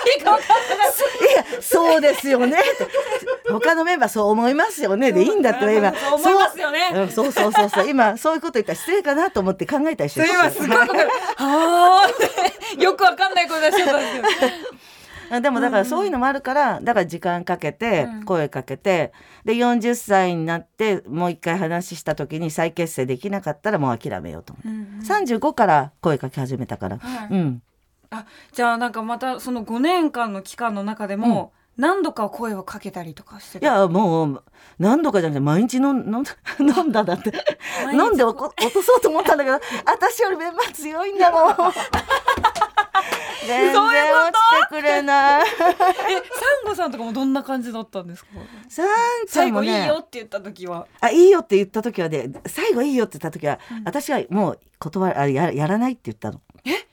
[0.04, 0.88] たいいか分かんない
[1.32, 2.58] いやそうですよね。
[3.50, 5.12] 他のメンバーそう思いますよね。
[5.12, 6.92] でいいんだったら今そう思いますよね。
[6.92, 7.90] そう,、うん、そうそうそうそう。
[7.90, 10.86] 今そういうこと言ったら失礼かなと思って考えたりして今すごいは
[11.38, 12.08] あ
[12.82, 14.52] よくわかんない声出しちゃったんですけど
[15.40, 19.14] でもだからそういうのもあるからだから時間かけて声かけて、
[19.46, 27.62] で40歳になってもう一回話した時に再結成できなかったらもう諦めようと思って、うんうん、35から声かけ始めたから、はい、うん。
[28.10, 34.44] あじゃあなんかまたその5年間の期間の中でも、何度か声をかけたりとかしていやもう
[34.78, 36.26] 何度かじゃなくて毎日飲ん
[36.60, 37.32] 飲んだだって。
[37.94, 41.56] 飲んで落とそうと思ったんだけど私よりメンバー強いんだもん
[43.48, 43.92] 全然落
[44.32, 45.42] ちてくれない。
[45.48, 45.80] えサ
[46.64, 48.30] ンゴさんとかもどんな感じだったんですか？
[48.70, 48.88] サン
[49.28, 50.88] ちゃんも、ね、最後いいよって言った時は。
[51.00, 56.40] あいいよって言った時はね最後いいよって言った時は、うん、私はもう断あややらないって言ったの。
[56.66, 56.88] え？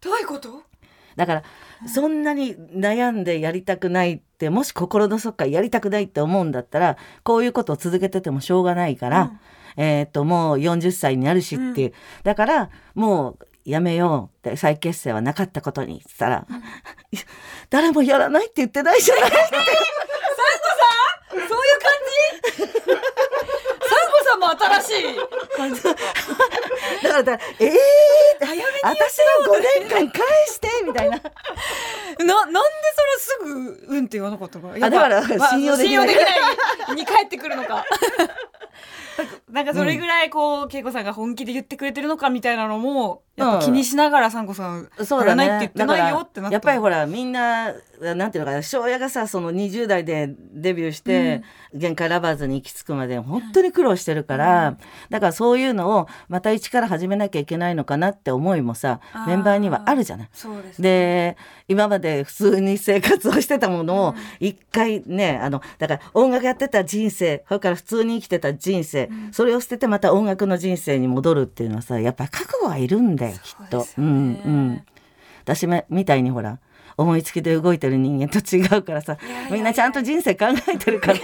[0.00, 0.62] どういうこと？
[1.16, 1.42] だから
[1.86, 9.20] そんなに悩んでやりたくないってもし心の底からやりたくないって思うんだったらこういうことを続けててもしょうがないから、
[9.76, 16.62] うん、えっ、ともう40歳になるしっていう、うん、だからもうやめようって再結成はなかったことにしたら、うん、
[17.70, 19.46] 誰もやらないって言ってないじゃないサンゴ
[21.38, 21.92] さんそういう感
[22.56, 22.62] じ？
[22.62, 25.16] サンゴさんも新しい
[25.56, 25.82] 感じ？
[27.02, 28.46] だからだええー、
[28.82, 31.20] 私の5年間返してみたいな。
[32.18, 32.58] ななんで
[32.94, 33.38] それす
[33.88, 36.12] ぐうんって言わなかったかあだから信用できない,、ま
[36.88, 37.84] あ、に帰ってくるのか
[39.50, 46.52] なんかそれぐらいこう、恵子さんが本気で言ってくれてるのかみたいなのもやっぱ気にしながらサンコさん、そうやらないって言ってないよってなった。
[46.52, 60.28] やっぱりほらみんななんていうのかな父親がさその20代でデビューして、うん、限界ラバーズに行き着くまで本当に苦労してるから、うん、だからそういうのをまた一から始めなきゃいけないのかなって思いもさメンバーにはあるじゃない。
[60.32, 61.36] そうです、ね、で
[61.68, 73.86] 今まで普通に生活をしてたものを一回ね、あのだから音楽やってた人生それから普通に生きてた人生、うん、それを捨ててまた音楽の人生に戻るっていうのはさやっぱ覚悟はいるんだよきっと。
[73.98, 74.82] うんうん
[75.44, 76.58] 私みたいにほら
[76.96, 79.18] 思いつきで動いてる人間と違うからさ
[79.50, 81.18] みんなちゃんと人生考えてるから。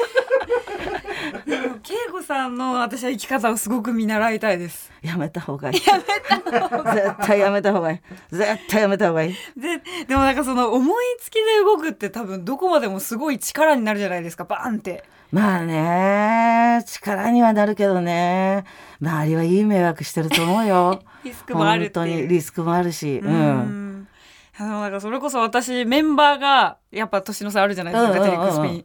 [1.90, 4.92] 恵子さんの私は生き方をすごく見習いたいです。
[5.03, 5.77] やめた方がいい。
[5.87, 8.01] やめた方が絶対やめた方がいい。
[8.31, 9.35] 絶対やめた方がいい。
[9.57, 15.05] で、でもなんかその思いつきで動くって多分どこまでもすごい力になるじゃないですか、バーンって。
[15.30, 18.64] まあね、力にはなるけどね、
[19.00, 21.02] 周りはいい迷惑してると思うよ。
[21.24, 23.18] リスクもある本当にリスクもあるし。
[23.18, 23.32] うん。
[23.32, 23.88] うん
[24.60, 28.84] あのなんかそれこそ私メンバーがやっぱ年の差あるじゃないですか、ガチリックスピン。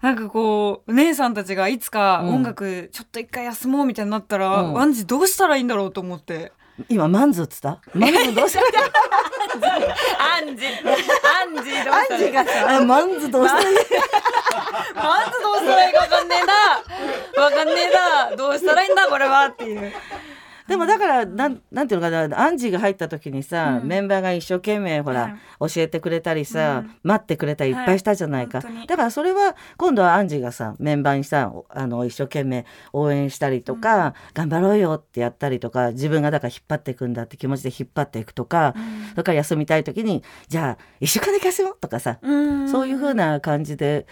[0.00, 6.52] なんかこう姉さんたちがいつか音楽ちょっと一回休もうみたいになったら、うん、ワンジどうしたらいいんだろうと思って。
[6.88, 7.80] 今マンズっつった？
[7.92, 8.60] マンズどうした？
[8.60, 10.70] アンジア
[11.44, 12.16] ンジどうした？
[12.16, 13.56] らいいがさマンズどうした？
[13.56, 17.42] マンズどうしたらいいかわかんねえな。
[17.42, 18.36] わかんねえな。
[18.36, 19.46] どうしたらいいんだこれは。
[19.46, 19.92] っていう
[20.68, 38.74] でもだからなんなんていうのかなアンジーが入った時にさ、うん、メンバーが一生懸命ほら、うん、教えてくれたりさ、うん、待ってくれたりいっぱいしたじゃないか、はい、だからそれは今度はアンジーがさメンバーにさあの一生懸命応援したりとか、頑張ろうよってやったりとか自分がだから引っ張っていくんだって気持ちで引っ張っていくとか、
[39.12, 42.18] それから休みたい時にじゃあ一週間で休もうとかさ、
[42.70, 44.06] そういうふうな感じで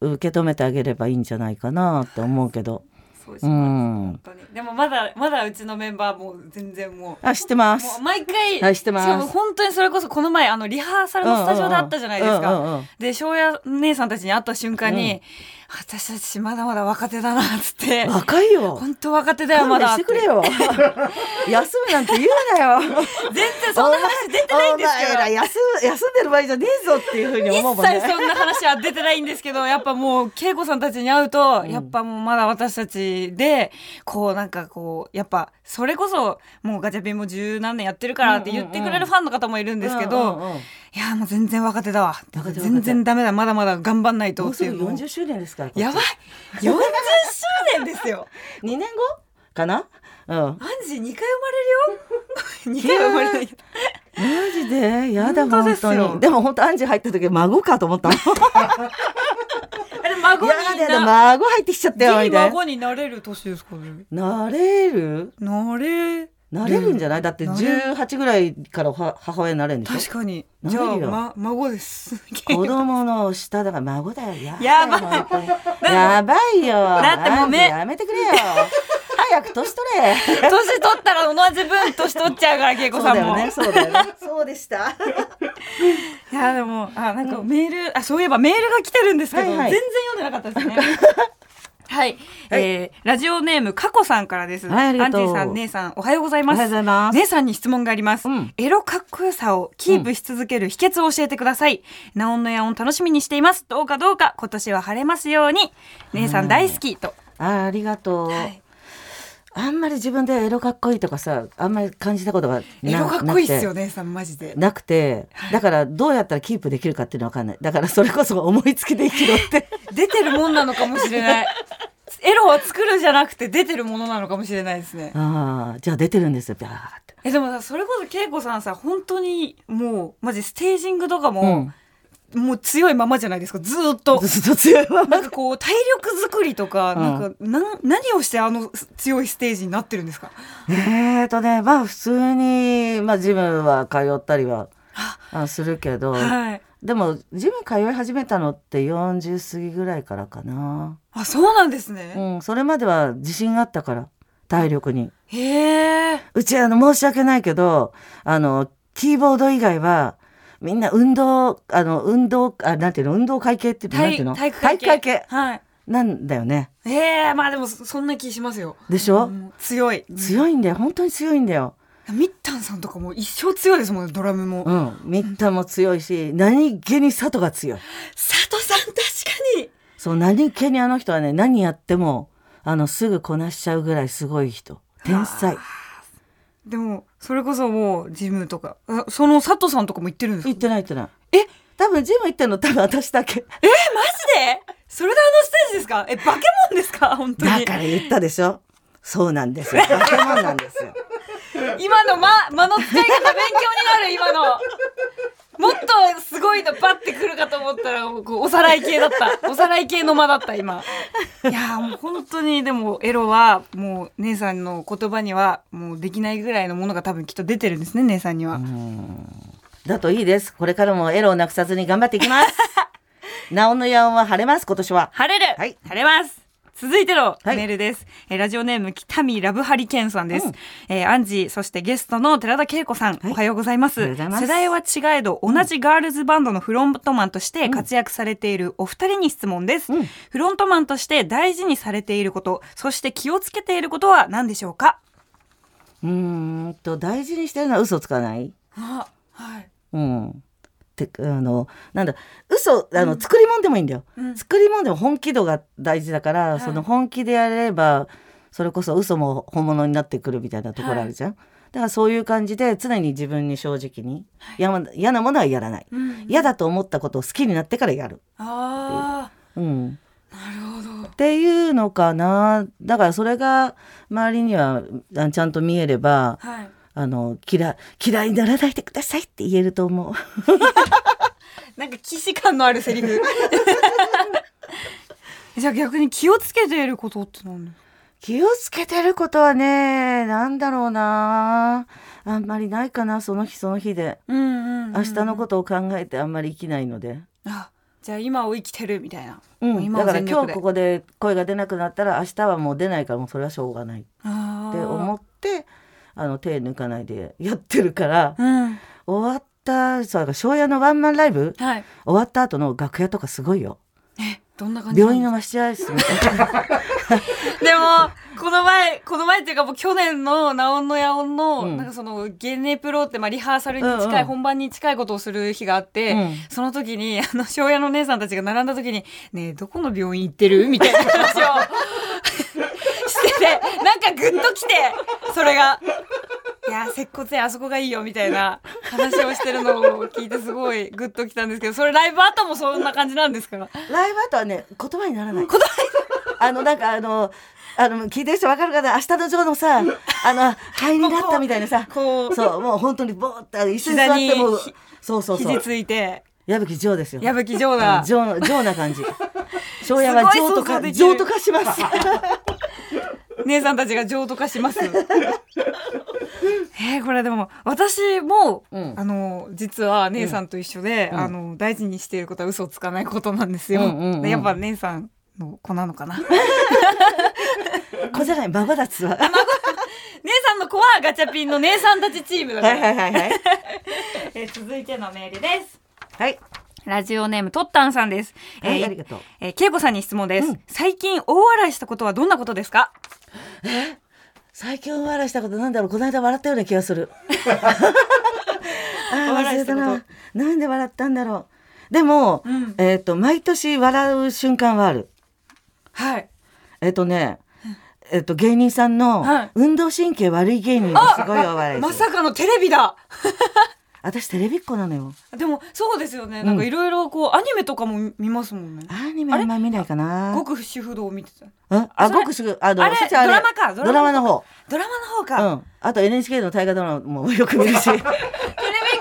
[0.00, 2.84] 受け止めてあげればいいんじゃないかなって思うけど。
[3.28, 4.40] そうです、うん、本当に。
[4.54, 7.26] でもまだまだうちのメンバーも全然もう。
[7.26, 8.00] あ知ってます。
[8.00, 9.06] 毎回はい知ってます。
[9.06, 15.20] しかも本当にそれこそこの前あのリハーサルのスタジオであったじゃないですか、で翔也姉さんたちに会った瞬間に、うん
[15.70, 18.06] 私たちまだまだ若手だなっつって。
[18.06, 18.76] 若いよ。
[18.76, 20.42] 本当若手だよまだしてくれよ。
[21.46, 22.80] 休むなんて言うなよ。
[23.30, 25.22] 全然そんな話出てないんですけど。
[25.24, 27.98] 休休んでる場合じゃねえぞっていうふうに思うもんね。
[27.98, 33.70] 一切そんな話は出てないんですけどやっぱもう恵子さんたちに会うと、うん、やっぱもうまだ私たちで
[34.06, 40.56] こうなんかこうやっぱそれこそもうガチャピンも十何年やってるからって言ってくれるファンの方もいるんですけど、
[40.94, 42.14] いやもう全然若手だわ。
[42.52, 43.32] 全然ダメだ。
[43.32, 46.04] まだまだ頑張んないとっていう40周年ですかやばい。
[46.60, 46.72] 40周
[47.78, 48.26] 年ですよ。
[48.64, 48.86] 2年後？
[49.54, 49.84] かな？
[50.28, 50.36] うん。
[50.36, 51.24] アンジー2回
[52.64, 52.74] 生まれるよ。
[52.80, 53.48] 2回生まれる
[54.16, 55.12] マジで？
[55.12, 56.20] やだ本当に。
[56.20, 58.12] でも本当アンジー入った時孫かと思った あ
[60.08, 60.52] れ孫に
[60.88, 62.40] な孫入ってきちゃったよみたいな。
[62.46, 64.04] 孫になれる年ですかね。
[64.10, 65.32] なれる？
[65.38, 67.22] なれなれるんじゃない？
[67.22, 69.98] だって18ぐらいから母親になれるんでしょ？
[69.98, 70.46] 確かに。
[70.64, 72.16] じゃあ、ま、孫です。
[72.46, 74.34] 子供の下だから孫だよ。
[74.60, 75.92] やばい。
[75.92, 76.74] やばいよ。
[76.74, 78.26] だってもうめやめてくれよ。
[79.30, 80.14] 早く年取れ。
[80.48, 83.50] 年取ったら同じ分年取っちゃうから恵子さんも。
[83.50, 83.92] そうだよね。
[83.92, 84.14] そうだよね。
[84.20, 84.88] そうでした。
[86.32, 89.70] いやでもあなんかメール、あそういえばメールが来てるんですけど、はいはい。
[89.70, 90.98] 全然読んでなかったですね。
[91.88, 92.18] はい、
[92.50, 94.68] えーラジオネームカコさんからです。
[94.68, 97.12] はいアンティさん、姉さん、おはようございます。
[97.14, 98.28] 姉さんに質問があります。
[98.28, 101.82] うんエロかっこよさをキープし続ける秘訣を教えてください。
[102.14, 103.64] ナオンの夜音楽しみにしています。
[103.68, 105.72] どうかどうか今年は晴れますように。
[106.12, 107.14] 姉さん大好きと。
[107.38, 108.62] あありがとう、はい
[109.54, 114.54] あんまり自分でエロかっこいいとかさあんまり感じたことがなエロかっこいいっすよ、なくて姉さんマジで。
[114.56, 121.46] なくてだからどうやったらキープできるかっていうのは分かんないだからそれこそ思いつきで生きろって 出てるもんなのかもしれない。
[122.22, 125.12] エロは作るじゃなくて出てるものなのかもしれないですね。
[125.14, 131.70] ああじゃあ出てるんですよビャーってえでもさそれこそ恵子さんさ本当にもうマジステージングとかも、
[132.34, 134.18] もう強いままじゃないですかずーっと。
[134.24, 137.00] ずっと強いままなんかこう体力作りとか、うん
[137.50, 140.30] なんか何をしてあの強いステージになってるんですか？
[140.68, 144.68] えーとねまあ普通に、まあ、ジムは通ったりは
[145.32, 146.60] あするけど、はい。
[146.82, 152.14] でもジム通い始めたのって40過ぎぐらいからかな、あそうなんですね。
[152.16, 154.06] うん、それまでは自信があったから
[154.46, 156.20] 体力にへえ。
[156.34, 160.17] うちあの申し訳ないけどあのキーボード以外は
[160.60, 163.14] みんな運動あの運動あなんていうの？
[163.14, 164.34] 運動会系ってなんていうの？
[164.34, 164.86] 体育会系。
[164.86, 165.62] 体育会系はい。
[165.86, 168.76] なんだよねええまあでもそそんな気しますよ。
[168.90, 170.04] でしょ、うん強い。
[170.14, 171.76] 強いんだよ本当に強いんだよ
[172.10, 174.64] ミッタンさんとかも一生強いですもんねドラムも。
[174.64, 177.78] うんミッタも強いし何気に佐藤が強い
[178.14, 179.00] 佐藤さん確か
[179.56, 179.70] に。
[179.96, 182.28] そう何気にあの人はね何やっても
[182.64, 185.56] あのすぐこなしちゃうぐらいすごい人天才
[186.66, 190.48] でもそれこそもうジムとかあその佐藤さんとかも行ってるんですか？
[190.50, 191.08] 行ってない行ってない。
[191.32, 191.46] え？
[191.76, 193.40] 多分ジム行ってんの多分私だけ。
[193.40, 193.68] えマジ
[194.66, 194.74] で？
[194.88, 196.06] それであのステージですか？
[196.08, 197.16] えバケモンですか？
[197.16, 197.50] 本当に。
[197.50, 198.60] だから言ったでしょ。
[199.02, 199.82] そうなんですよ。
[199.82, 200.92] 化け物なんですよ。
[201.78, 203.10] 今の間間の使い方勉強に
[203.92, 204.58] なる今の
[205.58, 209.50] もっとすごいのバッてくるかと思ったらこうおさらい系だった。
[209.50, 210.82] おさらい系の間だった今。
[211.44, 218.60] いやーもう本当にでもエロはもう姉さんの言葉にはもうできないぐらいのものが多分きっと出てるんですね姉さんには、
[219.86, 220.54] だといいです。
[220.54, 222.54] これからもエロをなくさずに頑張っていきます。
[223.50, 225.10] なおのやんは晴れます今年は。
[225.12, 225.76] 晴れる、はい。
[225.88, 226.47] 晴れます
[226.80, 227.56] 続いてのはい。
[227.56, 230.54] メールです、えーラジオネーム北見ラブハリケンさんです、うん。
[230.88, 233.32] えーアンジーそしてゲストの寺田恵子さん、はい。
[233.32, 234.14] おはようございます。
[234.14, 234.14] 世
[234.46, 240.04] 代は違えど同じガールズバンドのフロントマンとして活躍されているお二人に質問です、うん。
[240.04, 245.00] フロントマンとして大事にされていることそして気をつけていることは何でしょうか？
[246.04, 248.52] うーんと大事にしてるのは嘘つかない。
[248.76, 249.68] あはい。
[249.94, 250.42] うん
[251.06, 252.14] てあのなんだ
[252.48, 254.36] 嘘あの、作り物でもいいんだよ、うん。
[254.36, 256.60] 作り物でも本気度が大事だから、い。
[256.60, 258.08] その本気でやれば
[258.50, 264.24] それこそ嘘も本物になってくるみたいなところあるじゃん、だからそういう感じで常に自分に正直に、
[264.58, 269.96] やま嫌なものはやらない、うん嫌だと思ったことを好きになってからやる、あうん、ー
[270.34, 271.08] なるほど。
[271.08, 272.66] っていうのかな。
[272.82, 273.74] だからそれが
[274.10, 274.82] 周りには
[275.16, 280.12] あちゃんと見えればはいあの嫌い嫌いにならないでくださいって言えると思う。
[281.78, 283.22] なんか既視感のあるセリフ。
[285.56, 287.82] じゃあ逆に気をつけていることって何ですか？
[288.20, 291.86] 気をつけてることはねなんだろうな。
[292.24, 294.18] あんまりないかなその日その日で。
[294.26, 297.68] うんうんうん明日のことを考えてあんまり生きないので、あ
[298.00, 304.00] じゃあ今を生きてるみたいな、うん、今だから今日ここで声が出なくなったら明日はもう出ないからもうそれはしょうがない。
[304.00, 305.66] っあて思って
[306.18, 308.78] あの手抜かないでやってるからうん。
[309.06, 311.84] 終わったそう庄屋のワンマンライブはい。
[312.04, 313.78] 終わった後の楽屋とかすごいよ。
[314.20, 316.46] えどんな感じ病院のの待合室みたいな
[317.62, 321.76] でもこの前この前っていうかもう去年の「ナオンのヤオンの」うん。
[321.76, 324.24] なんかそのゲネプロってまあリハーサルに近い、うんうん。
[324.26, 326.34] 本番に近いことをする日があって、うん。
[326.48, 331.46] その時にあの庄屋の姉さんたちが並んだ時に「ねえどこの病院行ってる?」みたいな話を。
[332.58, 332.87] し
[333.38, 334.68] ててなんかグッときて
[335.34, 335.80] それが。
[336.68, 343.56] いや接骨院あそこがいいよみたいな話をしてるのを聞いてすごいグッときたんですけどそれライブ後もそんな感じなんですか？
[343.56, 345.46] ライブ後はね言葉にならない。
[346.38, 347.32] あのなんかあの
[347.78, 348.92] あの聞いてる人分かるかな？
[348.96, 349.82] 明日のジョーのさあ
[350.34, 351.86] の肺になったみたいなさ。
[351.90, 354.58] こうそうもう本当にボーって椅子に座っても
[355.00, 355.52] そうそうそう。
[355.52, 356.22] 肘ついて。
[356.46, 357.22] 矢吹ジョーですよ。
[357.22, 358.02] 矢吹城うんだ。
[358.04, 359.02] ジョージョーな感じ。
[359.84, 360.92] 庄屋はすごいジョーとか想像できる。
[360.92, 361.80] ジョーとかします
[363.46, 364.78] 姉さんたちが譲渡化します。
[364.80, 373.82] えー、これでも私も、うんあの実は姉さんと一緒で、うんあの大事にしていることは嘘をつかないことなんですよ。
[373.82, 376.20] うんうんうんでやっぱ姉さんの子なのかな。
[378.12, 379.16] 子じゃない孫だつわ
[380.24, 382.74] 姉さんの子はガチャピンの姉さんたちチームだから。
[382.74, 383.40] はいはいはいはい
[384.34, 385.80] え えー続いてのメールです
[386.18, 386.38] はい
[386.84, 388.34] ラジオネームとったんさんです。
[388.62, 392.92] はいえーありがとうえー、けいこさんに質問です、うん最近大笑いしたことはどんなことですか？
[394.52, 395.88] 最近笑いしたことなんだろう？
[395.88, 397.08] この間笑ったような気がする。
[399.12, 400.02] あ忘れたな。
[400.34, 401.46] なんで笑ったんだろ
[401.90, 401.94] う？
[401.94, 402.74] でも、うん。
[402.78, 405.08] えっ、と毎年笑う瞬間はある。
[405.92, 406.28] はい。
[406.80, 407.38] えっ、とね
[408.10, 409.50] えっ、と芸人さんのはい。
[409.54, 411.88] 運動神経悪い芸人がすごいお笑いする。
[411.88, 412.96] まさかのテレビだ。
[414.02, 415.12] 私テレビっ子なのよ。
[415.36, 416.42] でもそうですよね。
[416.42, 418.86] なんかいろいろこうアニメとかも見ますもんね。
[418.90, 420.34] アニメあんま見ないかな。
[420.36, 421.46] 極主婦道を見てた。
[421.70, 421.88] うん？
[421.94, 422.96] あごくすぐあのあれ？
[423.10, 423.74] ドラマか？
[423.74, 424.44] ドドラマの方。
[424.68, 425.54] ドラマの方うか。
[425.54, 425.64] ん。
[425.80, 427.84] あと NHK の大河ドラマもよく見るし。
[427.90, 428.04] テレビっ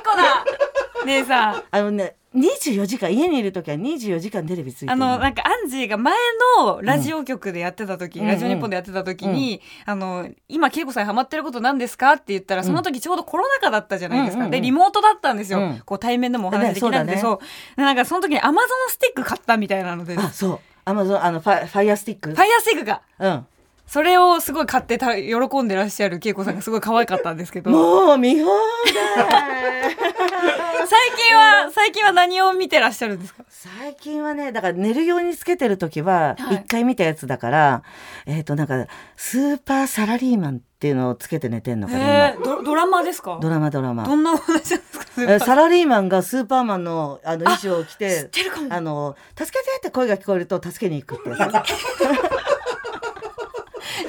[0.04, 0.44] 子だ。
[1.08, 1.64] 姉さん。
[1.72, 6.14] あのね24時間家にいる時は24時間テレビついてるあのなんかアンジーが前
[6.60, 12.14] のラジオ局でやってた時、うんラジオ日本でやってた時に、あの今恵子さんハマってることなんですか？
[12.14, 14.52] って言ったらその時ちょうどコロナ禍だったじゃないですか、うんうんうん。
[14.52, 15.82] でリモートだったんですよ、うん。
[15.84, 17.40] こう対面でもお話できなくて、ねそう
[17.76, 20.60] でなんかその時にアマゾンスティック買ったみたいなのでフあそう。
[20.86, 22.30] アマゾンあのファファイヤースティック？
[22.32, 23.02] ァイヤースティックが。
[23.20, 23.48] うん。
[23.88, 27.72] それをすごい買ってた喜んでらっしゃる恵子さんがすごい可愛かったんですけど。
[27.72, 28.50] もう見放
[29.16, 33.44] 題最近は最近は何を見てらっしゃるんですか？
[33.50, 36.56] 最近はねだから寝るようにつけてる時ははい。
[36.58, 37.84] 一回見たやつだから、
[38.26, 43.32] えっ、となんかスーパーサラリーマンっていうのをつけて寝てんのかなドドラマですか？
[43.32, 44.06] 今ドラマドラマ。
[44.06, 45.06] どんなですか？
[45.34, 48.30] えサラリーマンがスーパーマンのあの衣装を着知て
[48.70, 51.40] あの助けてって声が聞こえると助けに行くってやつ。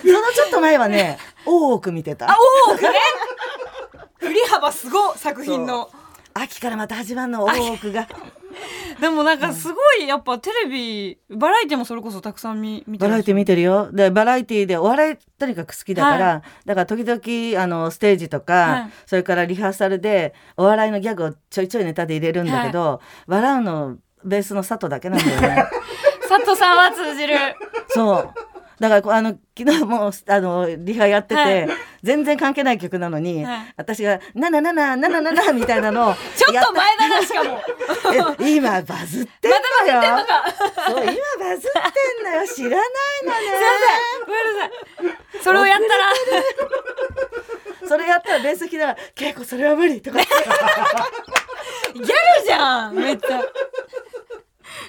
[0.02, 2.30] そのちょっと前はね大奥見てた。
[2.30, 2.36] あ
[2.68, 2.90] 大奥ね。
[4.18, 5.90] 振り幅すごい作品の
[6.40, 8.08] 秋からまた始まるの大奥が。
[9.00, 13.90] でもなんかすごいやっぱテレビバラエティもそれこそたくさん見見てバラエティ見てるよ。
[13.92, 18.90] でバラエティでお笑いとにかく好きだから、はだから時々あのステージとか、はい。
[19.06, 25.66] それからリハーサルでお笑いのギャグをちょいちょいネタで入れるんだけど、笑うのベースの佐藤だけなんだよね。
[26.28, 27.34] 佐藤さんは通じる。
[27.88, 28.30] そう
[28.80, 31.68] だからあの昨日もあのリハやってて、はい。
[32.02, 33.74] 全然関係ない曲なのに、はい。
[33.76, 37.60] 私が「なななななななな」みたいなのをちょっやと前だなしかも。
[38.38, 39.50] え今バズってん
[39.86, 40.00] のよ。
[40.00, 40.44] なんか。
[40.88, 42.46] そう今バズってんのよ。
[42.46, 42.78] 知らない
[43.24, 43.38] のね。
[44.26, 44.58] ごめん。
[44.58, 46.12] なさいそれをやったら。
[47.88, 52.06] それやったらベース弾きながら「稽古それは無理」とかギャル
[52.44, 53.42] じゃんめっちゃ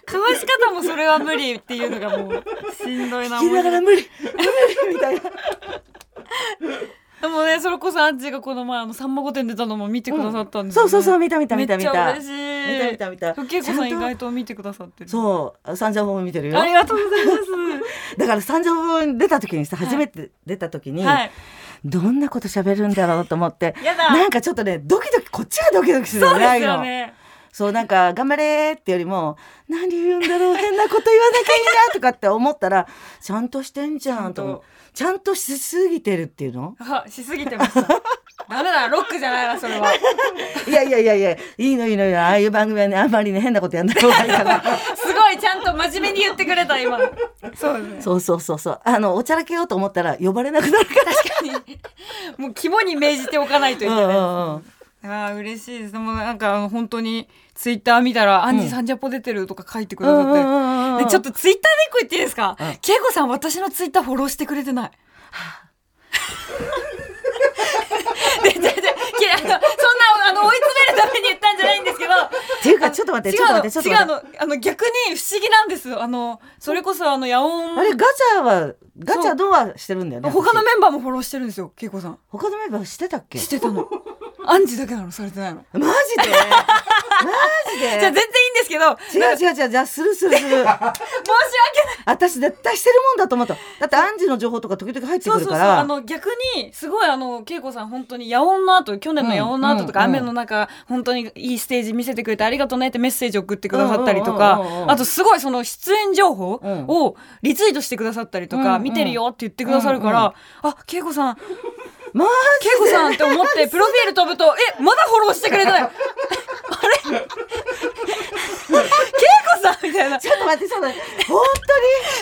[0.05, 2.43] かわし方もそれは無理っていうのがもう
[2.75, 3.97] しんどいな弾きながら無理。
[4.21, 5.21] 無理みたいな。
[7.21, 10.89] でもねそれこそアンチがこの前あのさんま御殿出たのも見てくださったんですよ、ね。
[10.89, 12.73] そうそうそう見た見た見た見ためっちゃ嬉しい。
[12.73, 13.33] 見た見た見た。
[13.33, 15.09] ふっけさん意外と見てくださってる。
[15.09, 16.59] そう三条本見てるよ。
[16.59, 17.39] ありがとうございます。
[18.17, 21.31] だから三条本出た時にさ初めて出た時に、はい。
[21.83, 24.13] どんなこと喋るんだろうと思ってやだ。
[24.13, 26.47] なんかちょっとねドキドキこっちがドキドキするそうですの。
[26.47, 27.13] ないのよね
[27.51, 29.37] そうなんか頑張れってよりも
[29.67, 32.87] 何言うんだろう変なこと言わなきゃいいなとかって思ったら
[33.21, 36.75] ちゃんとしてんじゃんとちゃんとしすぎてるっていうの？
[36.79, 37.81] あしすぎてました
[38.49, 39.93] ダメだロックじゃないなそれは。
[40.67, 42.19] いやいやいやいやいいのいいのいいの。
[42.19, 44.61] ああいう番組はねあんまりね変なことやんない方がいいから。
[44.95, 46.99] すごいちゃんと真面目に言ってくれた今。
[47.55, 48.01] そうね。
[48.01, 48.81] そうそうそうそう。
[48.83, 50.99] あのおちゃらけようと思ったら呼ばれなくなるから。
[52.37, 54.65] もう肝に銘じておかないといけない、うんうんうん
[55.01, 55.93] あー嬉しいです。
[55.93, 62.57] でもなんかあの本当にツイッター見たら「アンジサンジャポ出てる」とか書いてくださって、でちょっとツイッターで一個言っていいですか？
[62.59, 62.67] うん。
[62.67, 64.91] 恵子さん私のツイッターフォローしてくれてない。
[68.43, 69.59] でででそんな
[70.29, 72.13] あの追い詰めるために言ったんじゃないんですけど。
[72.13, 74.13] っていうかちょっと待ってちょっと待ってちょっと違う待って。
[74.15, 74.41] の違うの。
[74.41, 75.97] あの逆に不思議なんです。
[75.97, 82.19] あのそれこそあの野音あれガチャはガチャドアしてるんだよね私他のメンバーもフォローしてるんですよ恵子さん。
[82.27, 83.37] 他のメンバーしてたっけ？
[83.37, 83.89] してたの
[84.45, 85.63] アンジだけなのされてないの。
[85.73, 85.89] マジで？
[85.89, 85.93] マ
[87.73, 87.89] ジで？
[87.99, 88.85] じゃあ全然いいんですけど。
[89.13, 90.49] 違う違う違うじゃあするするする。
[90.49, 90.85] 申し訳ない。
[92.05, 93.55] 私絶対してるもんだと思った。
[93.79, 100.15] だってアンジの情報とか時々入ってそうそうそうくるからあの逆にすごいあの恵子さん本当に野音の後去年の野音の後とか、うんうん。
[100.17, 104.91] 雨の中本当にいいステージ見せてくれてありがとうねってメッセージ送ってくださったりとうんうんかうんうん。
[104.91, 106.85] あとすごいその出演情報うん。
[106.87, 110.33] をリツイートしてくださったりとか、うんうん見てるよって言ってくださるから、
[110.63, 111.37] あ恵子さん
[112.13, 112.29] マ恵
[112.79, 115.81] 子さんって思って プロフィール飛ぶとえまだフォローしてくれてない。
[115.81, 115.89] あ
[117.11, 117.17] れ？
[117.17, 117.25] 恵
[118.69, 120.17] 子さんみたいな。
[120.19, 120.89] ジちょっと待ってそうだ。
[121.27, 121.43] 本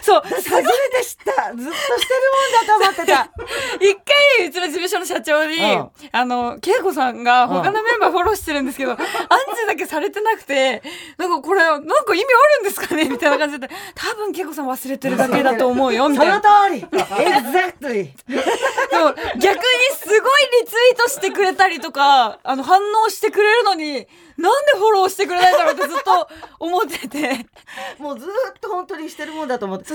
[0.01, 0.21] そう。
[0.23, 1.53] 当に初めて知った。
[1.55, 3.31] ずっとしてるもんだと思ってた。
[3.79, 3.95] 一
[4.37, 5.89] 回うちの事務所の社長に、うん。
[6.11, 9.03] あの恵子さんが他のメンバーフォローしてるんですけど、アンジ
[9.67, 10.81] だけされてなくて
[11.17, 12.25] なんかこれなんか意味あ
[12.57, 13.69] るんですかねみたいな感じで。
[13.95, 16.35] 多分恵子さん忘れてるだけだと思うよみそたいな。
[16.37, 16.85] の通り。
[16.87, 18.11] Exactly
[19.39, 19.63] 逆に
[19.97, 20.19] すごい
[20.61, 24.07] リツイートしてくれたりとかあの反応してくれるのに
[24.37, 26.27] なんでフォローしてくれないんだろうってずっと
[26.59, 27.16] 思ってて
[27.99, 29.85] もうずーっと本当にしてるもんだと思って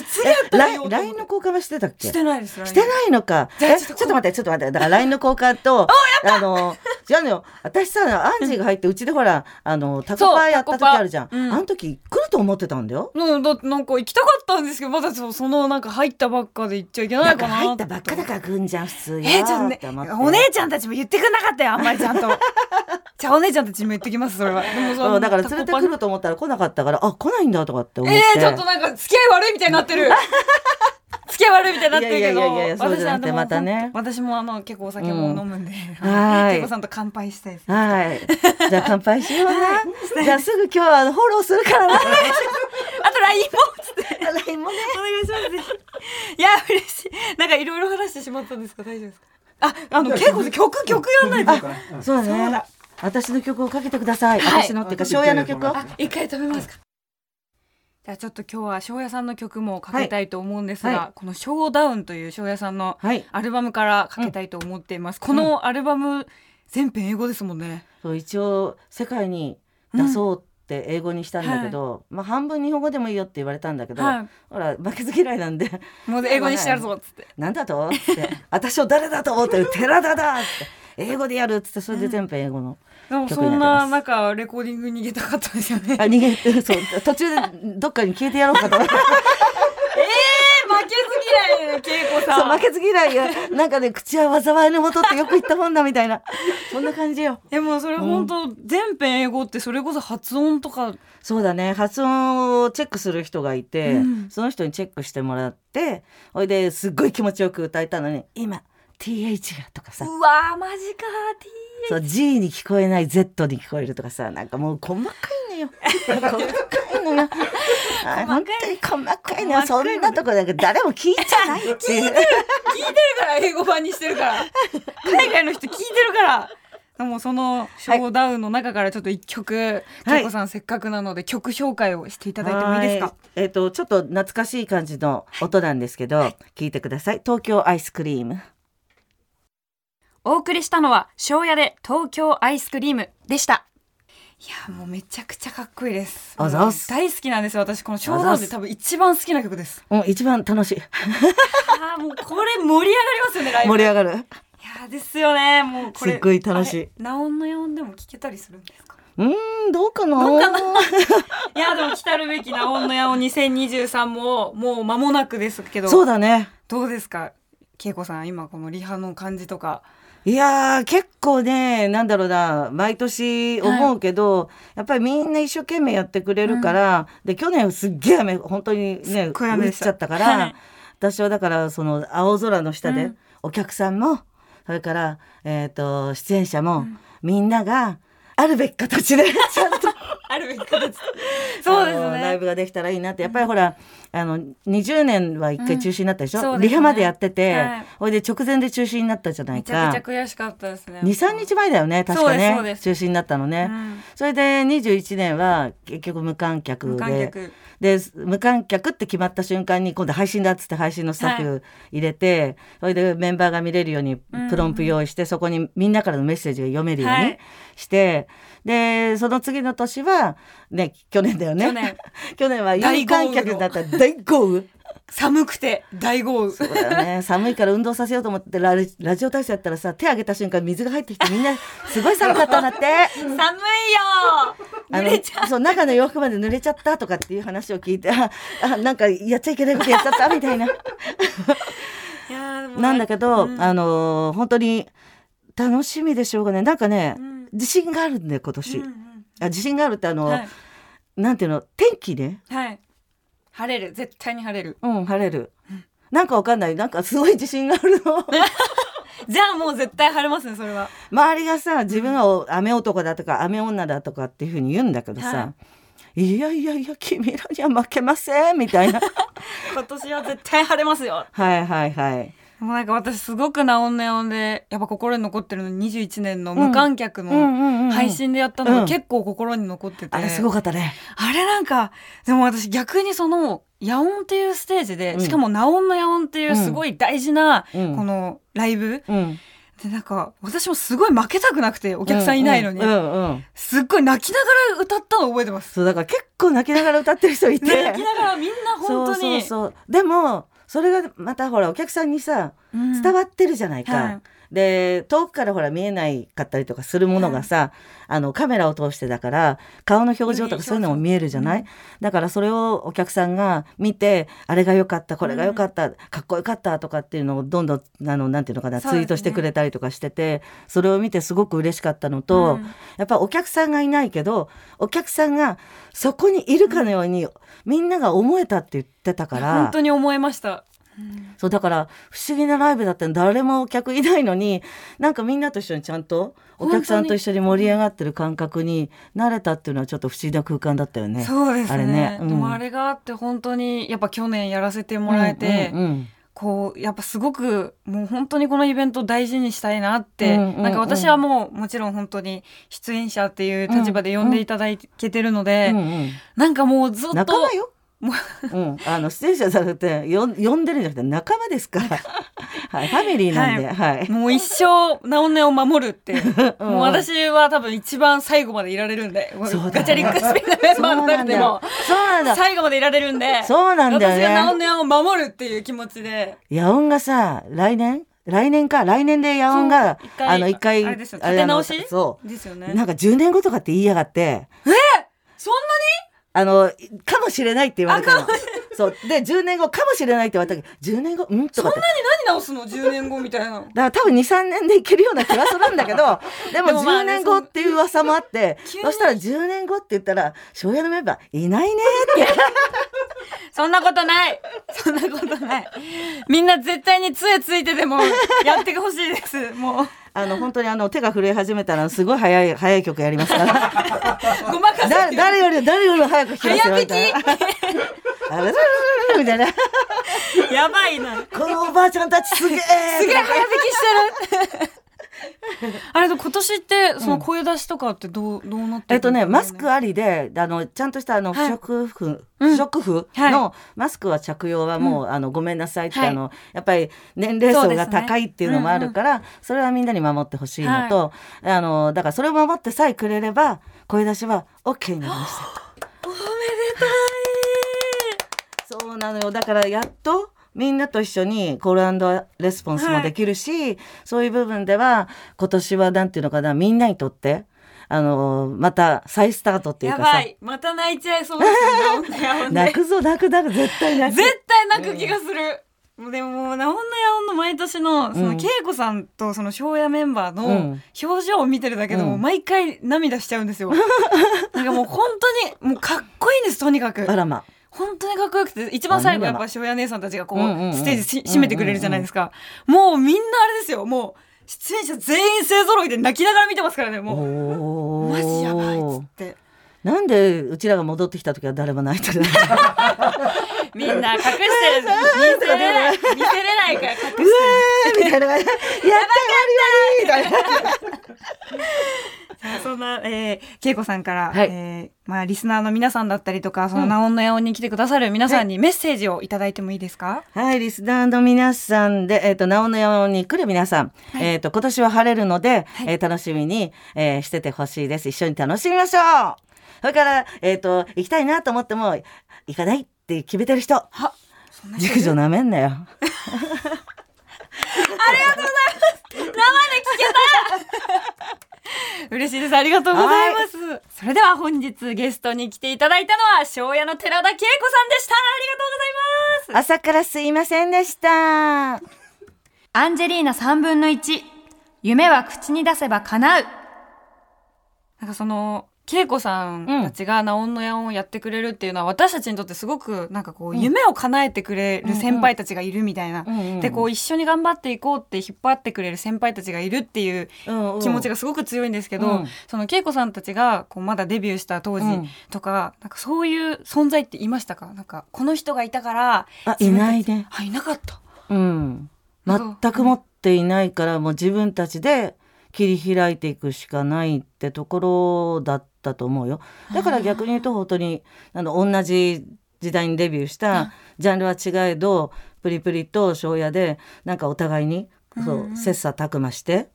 [0.56, 2.08] LINE の交換はしてたっけ？
[2.08, 3.48] してないですしてないのか。
[3.60, 4.72] えちょっと待って、ちょっと待って。
[4.72, 5.86] だから LINE の交換と、
[6.24, 6.76] あの、
[7.08, 7.44] 違うのよ。
[7.62, 11.28] 私さ、アンジーが入って、うちでほら、あの、タコパーやった時あるじゃん。
[11.30, 13.10] うんあの時来ると思ってたんだよ。
[13.14, 19.18] うん、だなんか行きたかったんですけどまだそそのなんか入ったばっかで行っちゃいけないかかな入ったばっかだからじゃん、普通よ。
[19.20, 19.80] えー、ちょっとね
[20.18, 22.28] お姉ちゃんたちも言ってくんなかったよあんまりちゃんと
[23.22, 24.62] じゃあお姉ちゃんたちにも言ってきますそれは。
[24.74, 28.20] でもそうんだから連れてくるると思ったら来なかったから、あ、来ないんだとかって思って。
[28.36, 30.10] えー、ちょっとなんか付き合い悪いみたいになってる。
[31.30, 32.40] 付き合い悪いみたいになってるけど。
[32.40, 33.90] いやいやいやいやそうじゃなくてまたね。
[33.94, 35.70] 私もあの結構お酒も飲むんで、
[36.00, 36.56] はい。
[36.58, 37.70] 結構さんと乾杯したいです。
[37.70, 38.20] はい。
[38.68, 40.24] じゃあ乾杯しような。
[40.24, 41.94] じゃあすぐ今日はフォローするからな。
[41.94, 42.06] あと
[43.20, 43.48] LINE も
[43.82, 44.24] つって。
[44.46, 44.76] LINE もね。
[44.98, 45.78] お願いします。
[46.36, 47.10] いや嬉しい。
[47.38, 48.82] なんかいろいろ話してしまったんですか？
[48.82, 49.26] 大丈夫ですか？
[49.60, 51.66] ああの結構曲曲やんないと。
[52.02, 52.22] そうだ。
[52.50, 52.62] ね。
[53.02, 54.40] 私の曲をかけてください。
[54.40, 54.62] はい。
[54.62, 55.76] 私のっていうか、庄屋の曲を。
[55.76, 56.74] あ一回止めますか。
[58.04, 60.98] じゃあちょっと今日は庄屋さんの曲もかけたいと思うんですが、はい。
[60.98, 63.24] はこの「ショーダウン」という庄屋さんのはい。
[63.30, 66.26] アルバムからかけたいと思っています、このアルバム
[66.68, 67.84] 全編英語ですもんね。
[68.02, 69.58] そう一応世界に
[69.94, 75.70] 出そうって英語にしたんだけど、まあ半分日本語でもいいよって言われたんだけど、はほら負けず嫌いなんで。
[76.06, 77.28] もう英語にしてやるぞっつって。
[77.38, 77.88] なんだと？
[77.88, 78.30] って。
[78.50, 79.32] 私を誰だと？
[79.32, 80.82] 思ってる寺田だって。
[80.96, 82.76] 英語でやるっつってそれで全部英語の、
[83.12, 85.96] でも曲そんな中レコーディング逃げたかったですよね。
[86.00, 87.36] あ逃げてそう途中で
[87.76, 88.76] どっかに消えてやろうかと。
[88.76, 89.00] 思って負
[90.88, 96.22] けず嫌いね恵子さそうん負けず嫌いやなんかね口は災いのもとってよく言ったもんだみたいな。
[96.72, 97.40] そんな感じよ。
[97.50, 100.94] でもそれ本当全編英語ってそれこそ発音とか。
[101.20, 101.74] そうだね。
[101.74, 104.30] 発音をチェックする人がいて、うん。
[104.30, 106.02] その人にチェックしてもらって
[106.32, 108.62] ほいですっごい気持ちよく歌えたのに今
[108.98, 110.06] TH がとかさ。
[110.06, 111.04] うわーマジか
[111.38, 111.48] T
[111.88, 115.10] そう G に聞こえない Z に聞こえるとかさなんかもう細か
[115.52, 115.70] いのよ。
[116.06, 116.28] 細か
[117.00, 117.28] いのよ。
[118.04, 119.60] あ本当に細かいのよ。
[119.60, 122.04] 細かいのそんなとこなんか誰も聞いちゃないっていう。
[122.04, 122.14] 聞いてる
[123.18, 124.44] から英語版にしてるから。
[125.04, 126.50] 海外の人聞いてるから。
[126.98, 130.20] でもそのショーダウンの中からちょっと一曲、はい。
[130.20, 133.06] 恵子さんせっかくなので曲紹介をしていただいてもいいですか？
[133.06, 133.14] はい。
[133.36, 137.20] えっ、とちょっと懐かしい感じの音なんですけど、聞いてください。
[137.24, 138.40] 東京アイスクリーム
[140.24, 143.64] お送りしたのは庄屋で東京アイスクリームでした。
[144.38, 146.34] いやもうめちゃくちゃかっこいいです。
[146.36, 146.88] あざっす。
[146.88, 147.82] 大好きなんです私。
[147.82, 149.84] このショーダウンで多分一番好きな曲です。
[149.90, 150.78] うん一番楽しい。
[150.80, 152.88] あーもうこれ盛り上がり
[153.26, 154.10] ますよねライブ盛り上がる。
[154.10, 155.64] いやーですよね。
[155.64, 156.88] もうこれすっごい楽しい。
[156.98, 158.94] ナオンのよんでも聞けたりするんですか？
[159.18, 160.24] うーんどうかな？
[160.24, 160.58] どうかな？
[160.58, 160.62] い
[161.58, 165.88] やでも来たるべきナオンのやお2023ももう間もなくですけど。
[165.88, 166.48] そうだね。
[166.68, 167.32] どうですか？
[167.84, 169.82] 恵子さん今このリハの感じとか
[170.24, 180.54] いやー結構ねなんだろうな毎年思うけど、やっぱりみんな一生懸命やってくれるから、で去年すっげえ雨本当にね降っちゃったから、はい。
[180.98, 183.16] 私はだからその青空の下で、うん。
[183.42, 184.20] お客さんも
[184.64, 186.86] それから、えー、と出演者も、
[187.22, 187.98] みんなが
[188.36, 189.91] あるべき形でちゃんと
[190.32, 190.96] あるべき形
[191.62, 193.22] そうですあのライねブができたらいいなって。
[193.22, 193.76] やっぱりほら
[194.14, 196.68] あの20年は一回中止になったでしょ、うんね。
[196.68, 197.86] リハまでやってて、はい。
[197.98, 202.76] ほいで直前で中止になったじゃないめちゃくちゃか悔しかったですね23日前だよね確かね。
[202.80, 204.00] 中止になったのね、うん。
[204.14, 206.92] それで21年は結局無観客で。
[206.92, 207.52] 無観客。
[207.80, 217.38] で無観客って決まった瞬間に今度配信だっつって配信のスタッフ入れて、それでメンバーが見れるようにプロンプ用意して、そこにみんなからのメッセージが読めるようにはい。
[217.74, 218.28] して、
[218.64, 220.36] でその次の年は
[220.70, 221.66] ね去年だよね。
[221.66, 221.96] 去年。
[222.36, 223.82] 去年は大有観客だった。
[223.82, 224.64] 大豪雨
[225.10, 226.52] 寒くて大豪雨。
[226.52, 227.22] そうだよね。
[227.26, 231.56] 寒いから運動させようと思ってラジラジオ体操やったらさ手上げた瞬間水が入ってきてみんな
[231.88, 232.78] すごい寒かったんだって。
[233.18, 233.38] 寒いよ。
[234.90, 235.48] 濡れちゃう。
[235.48, 238.30] そう中の洋服まで濡れちゃったとかっていう話を聞いてあ
[238.62, 240.68] あなんかやっちゃいけないことやっちゃったみたいな。
[242.76, 243.60] なんだけど、うん。
[243.60, 244.88] あのー本当に
[245.56, 246.62] 楽しみでしょうがね。
[246.62, 249.02] なんかね、うん自信があるんで今年、うんうん
[249.40, 250.48] あ自信があるってあの、はい。
[251.16, 251.62] なんていうの？
[251.76, 252.42] 天気ね。
[252.48, 252.78] はい。
[253.50, 253.92] 晴れる。
[253.92, 254.76] 絶対に晴れる。
[254.82, 255.52] うん晴れる、
[256.10, 256.76] なんかわかんない。
[256.76, 258.24] なんかすごい自信があるの。
[259.28, 260.88] じゃあもう絶対晴れますねそれは。
[261.10, 265.52] 周りがさ自分は雨男だとか雨女だとかっていうふうに言うんだけどさ、
[266.14, 269.00] い、やいやいや君らには負けませんみたいな。
[269.72, 271.26] 今年は絶対晴れますよ。
[271.30, 280.94] はいはいはいもうなんか私すごくナオンネオンでやっぱ心に残ってるの21年の無観客の配信でやったのが結構心に残ってて、あれすごかったね。
[281.16, 281.90] あれなんか
[282.24, 289.38] でも私逆にその野音っていうステージで、しかもナオンの野音っていうすごい大事なこのライブ、うん。
[289.82, 292.80] でなんか私もすごい負けたくなくてお客さんいないのに、
[293.56, 295.72] すっごい泣きながら歌ったの覚えてます。
[295.72, 303.02] そうだから結構泣きながら歌ってる人いて泣きながらみんな本当にそうそうそうでもそれがまたほらお客さんにさうん。
[303.02, 304.20] 伝わってるじゃないか、はい
[304.52, 307.72] で遠くからほら見えないかったりとかするものがさ、
[308.06, 311.66] あのカメラを通してだから顔の表情とかそういうのも見えるじゃない、うん。
[312.02, 322.66] だからそれをお客さんが見てあれが良かったこれが良かった、かっこよかったとかっていうのをどんどんあのなんていうのかな、ツイートしてくれたりとかしててそれを見てすごく嬉しかったのと、うん。
[322.98, 325.56] やっぱお客さんがいないけどお客さんが
[325.94, 327.26] そこにいるかのように、
[327.64, 330.64] みんなが思えたって言ってたから本当に思いました。
[331.38, 334.62] そうだから不思議なライブだったの誰もお客いないのに
[334.98, 341.24] なんかみんなと一緒にちゃんとお客さんと一緒に盛り上がってる感覚になれたっていうのはちょっと不思議な空間だったよね。
[341.24, 341.74] そうですね。
[341.74, 342.18] あれね。
[342.20, 342.28] うん。
[342.28, 350.62] でもあれがあって本当にやっぱ去年やらせてもらえて、うんうんこうやっぱすごくもう本当にこのイベントを大事にしたいなって、うんうんうん。
[350.62, 356.10] なんか私はもうもちろん本当に出演者っていう立場で呼んでいただけてるので、うんうん。
[356.36, 357.71] なんかもうずっと仲間よ。
[358.02, 358.12] も
[358.52, 361.86] うん、あの出演者じゃなくてよん呼んでるんじゃなくて仲間ですから、
[362.70, 364.10] はい、ファミリーなんで、はい。
[364.10, 366.16] もう一生ナオネを守るって、う。
[366.64, 366.66] ん。
[366.66, 371.60] もう私は多分一番最後までいられるんで、そうガチャリックスピンのメンバーの中でも。
[371.86, 373.44] そうなんだ最後までいられるんで。
[373.44, 374.24] そうなんだよね。
[374.24, 376.36] 私がナオネを守るっていう気持ちで。
[376.50, 378.02] 野音がさ来年？
[378.26, 378.84] 来年か。
[378.84, 381.20] 来年で野音があの一回あれですよ。
[381.22, 382.28] あれ立て直しそう。
[382.28, 382.74] ですよね。
[382.74, 384.48] なんか10年後とかって言いやがって。
[385.36, 385.54] そん
[386.34, 386.70] あの
[387.04, 388.26] かもしれないって言われたの。
[388.74, 388.96] そう。
[389.06, 391.48] で10年後かもしれないって言われたけど10年後うん？
[391.50, 391.80] とかって。
[391.80, 393.60] なに何直すの？10年後みたいな。
[393.60, 396.18] だから多分23年でいけるような気はするんだけど
[396.52, 401.82] でも でもまあ10ね年後っていう噂もあってそしたら10年後って言ったら庄屋のメンバーいないね
[402.24, 402.32] って。
[403.52, 404.40] そんなことない。
[404.72, 405.66] そんなことない。
[406.28, 407.98] みんな絶対に杖ついてでも
[408.44, 409.50] やってほしいです。
[409.52, 413.46] もうあの本当にあの手が震え始めたらすごい早い早い曲やりますから。
[414.52, 417.12] ごまかせだ誰より誰よりも早く弾きますよ早みたい。
[417.12, 417.18] な
[418.30, 418.54] あれ
[419.18, 419.46] みたいな。
[420.50, 421.22] やばいな。
[421.32, 422.58] このおばあちゃんたちすげえ
[423.00, 424.81] すげえ早弾きしてる
[425.92, 431.58] あれ今年ってその声出しとかってどうどうなってえっとね、マスあクありで、あの、ちゃんとしたあの、不はい。
[431.58, 432.50] 織布、うん。
[432.50, 433.32] 不織布はい。
[433.32, 436.08] のマスクは着用はもう、あの、ごめんなさいって、はい。
[436.08, 441.12] あの、やっぱり年齢層が高いっていうのもあるから、それはみんなに守ってほしいのと、
[441.42, 445.62] あの、だからそれを守ってさえくれれば、声出しは OK になりました。
[446.08, 446.22] おめで
[446.78, 446.88] たい。
[448.80, 449.30] そうなのよ。
[449.30, 457.44] だからやっと、みんなと一緒にコールレスポンスもできるし、そういう部分では今年はなんていうのかなみんなにとって
[457.88, 460.06] あのまた再スタートっていうかさ。
[460.08, 460.36] やばい。
[460.40, 463.54] また泣いちゃいそうですよね泣くぞ泣く泣く。
[463.54, 464.22] 絶対泣く。
[464.22, 465.62] 絶対泣く気がする、
[465.98, 470.82] もうでももう「なおんのやおん」の毎年のそのうん恵子さんとその庄屋メンバーのうん。
[471.02, 472.20] 表情を見てるだけでもうん。
[472.22, 473.72] 毎回涙しちゃうんですよ。
[474.54, 475.06] なんかもう本
[475.60, 477.04] 当にもうかっこいいんですとにかく。
[477.10, 480.38] あらま本当にかっこよくて一番最後やっぱ庄屋姉さんたちがこう
[480.74, 482.30] ステージし締めてくれるじゃないですか。
[482.66, 488.08] もうみんなあれですよもう出演者全員勢ぞろいで泣きながら見てますからねもう。
[488.08, 489.36] おマジやばいっつーって。
[489.84, 492.26] なんでうちらが戻ってきた時は誰も泣いてるの
[493.74, 496.22] みんな隠してる見せれない見せれ
[496.56, 498.04] ないから隠してる。
[498.04, 498.26] みたいな。
[498.26, 498.98] 感じでやったやりや
[499.98, 500.38] りみたいな。
[502.62, 504.48] そんな、えー、恵子さんから、はい。
[504.50, 510.24] えーまあ、リスナーの皆さんだったりとか、その、うんナオンのヤオンに来てくださる皆さんにメッセージをいただいてもいいですか？
[510.34, 514.24] はい、リスナーの皆さんで、えっ、と、なおのように来る皆さん、はい。
[514.24, 515.86] えっ、と、今年は晴れるので、はい。
[515.88, 518.08] えー楽しみに、えーしててほしいです。
[518.08, 519.51] 一緒に楽しみましょう
[519.82, 522.00] それから、えっ、と、行きたいなと思っても、
[522.46, 524.14] 行かないって決めてる人、は、
[524.50, 524.94] そんな人いる？
[524.94, 525.70] 熟女なめんなよ。
[529.10, 529.34] 生で聞
[529.98, 530.04] け
[532.08, 532.56] た嬉しいです。
[532.56, 533.50] ありがとうございます。
[533.98, 538.14] それでは本日ゲストに来ていただいたのは、庄屋の寺田恵子さんでした。
[538.14, 538.70] ありがとう
[539.48, 539.72] ございます。
[539.72, 541.80] 朝からすいませんでした。
[542.72, 544.22] アンジェリーナ3分の1。
[544.82, 546.44] 夢は口に出せば叶う。
[548.00, 556.24] なんかその、恵子さんたちがナオンのヤオンをやってくれるっていうのは、私たちにとってすごくなんかこう、夢を叶えてくれる先輩たちがいるみたいな。
[556.60, 567.66] で、こう一緒に頑張っていこうって引っ張ってくれる先輩たちがいるっていううん、うん気持ちがすごく強いんですけど、うんその恵子さんたちがこうまだデビューした当時うんとか、なんかそういう存在っていましたか？
[567.74, 570.26] なんかこの人がいたからあ、いないね。
[570.30, 571.90] あいなかったうん。
[572.26, 575.16] 全く持っていないからもう自分たちで
[575.50, 579.40] 切り開いていくしかないってところだったと思うよ。
[579.74, 581.02] だから逆に言うと本当に
[581.32, 582.24] あの同じ
[582.60, 585.12] 時代にデビューしたジャンルは違えど
[585.42, 587.88] プリプリと庄屋でなんかお互いに
[588.24, 589.68] そう切磋琢磨して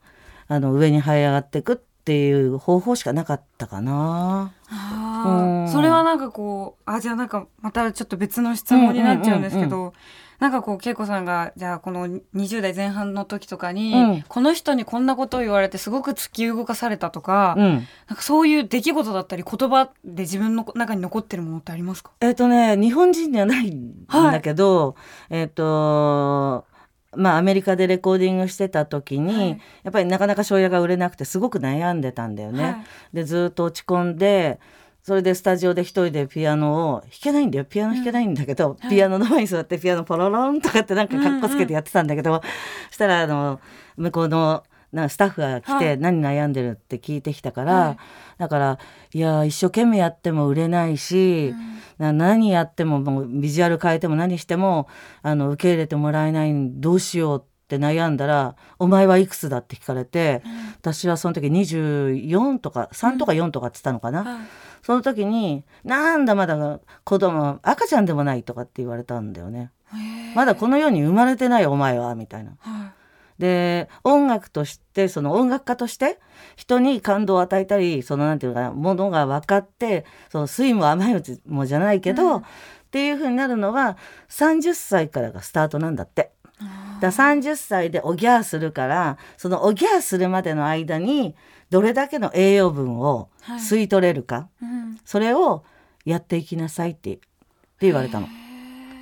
[0.46, 1.76] あの上に這い上がっていくっ
[2.08, 4.52] ていう方法しかなかったかな。
[4.70, 9.92] あそれはなんかこうあじゃあなんかまたちょっと別の質問になっちゃうんですけど、うんうんうんうん。
[10.38, 22.12] なんかこう恵子さんがじゃあこの20代前半の時とかに、うん、この人にこんなことを言われてすごく突き動かされたとか、うん、なんかそういう出来事だったり言葉で自分の中に残ってるものってありますか？
[22.20, 24.96] えっ、ー、とね日本人にはないんだけど、
[25.28, 26.64] はい、えっ、ー、と
[27.18, 29.48] まあ、アメリカでレコーディングしてた時に、はい、
[29.82, 32.62] やっぱりなかなか庄屋が売れなくてすごく悩んでたんだよね。
[32.62, 32.76] はい、
[33.12, 34.60] でずっと落ち込んで
[35.02, 42.42] それでスタジオで一人でピアノを弾けないんだよピアノ弾けないんだけど、うん、ピアノの前に座ってピアノポロロンとかってなんかかっこつけてやってたんだけど、うんうん、
[42.88, 43.60] そしたらあの
[43.96, 47.96] 向こうのなスタッフが来て何悩んでるって聞いてきたから、はい、
[48.38, 48.78] だから
[49.12, 51.54] いや一生懸命やっても売れないし、
[51.98, 54.88] うん、何やってももうビジュアル変えても何しても
[55.22, 64.24] あの受け入れてもらえないどうしようって悩んだら「お前はいくつだ?」って聞かれて、うん、私はその時24とか3とか4とかって言ったのかな。
[64.24, 64.46] はい
[64.82, 69.70] その時に「なんだまだ子供赤ちゃんでもない」とかって言われたんだよね。
[70.34, 72.52] まだこの世に生まれてないお前はみたいな。
[72.58, 72.92] はい、
[73.38, 76.18] で音楽としてその音楽家として
[76.56, 82.42] 人に感動を与えたりそのなんていうかなものが分かってその酸いも甘いうちもじゃないけど、うん、っ
[82.90, 83.96] ていうふうになるのは
[84.28, 86.32] 30歳からがスタートなんだって。
[87.00, 91.36] だ30歳でおぎゃーするからそのおぎゃーするまでの間に
[91.70, 93.28] どれだけの栄養分を
[93.60, 95.64] 吸い取れるか、はいうん、それを
[96.04, 98.26] やっていきなさいってって言われたの。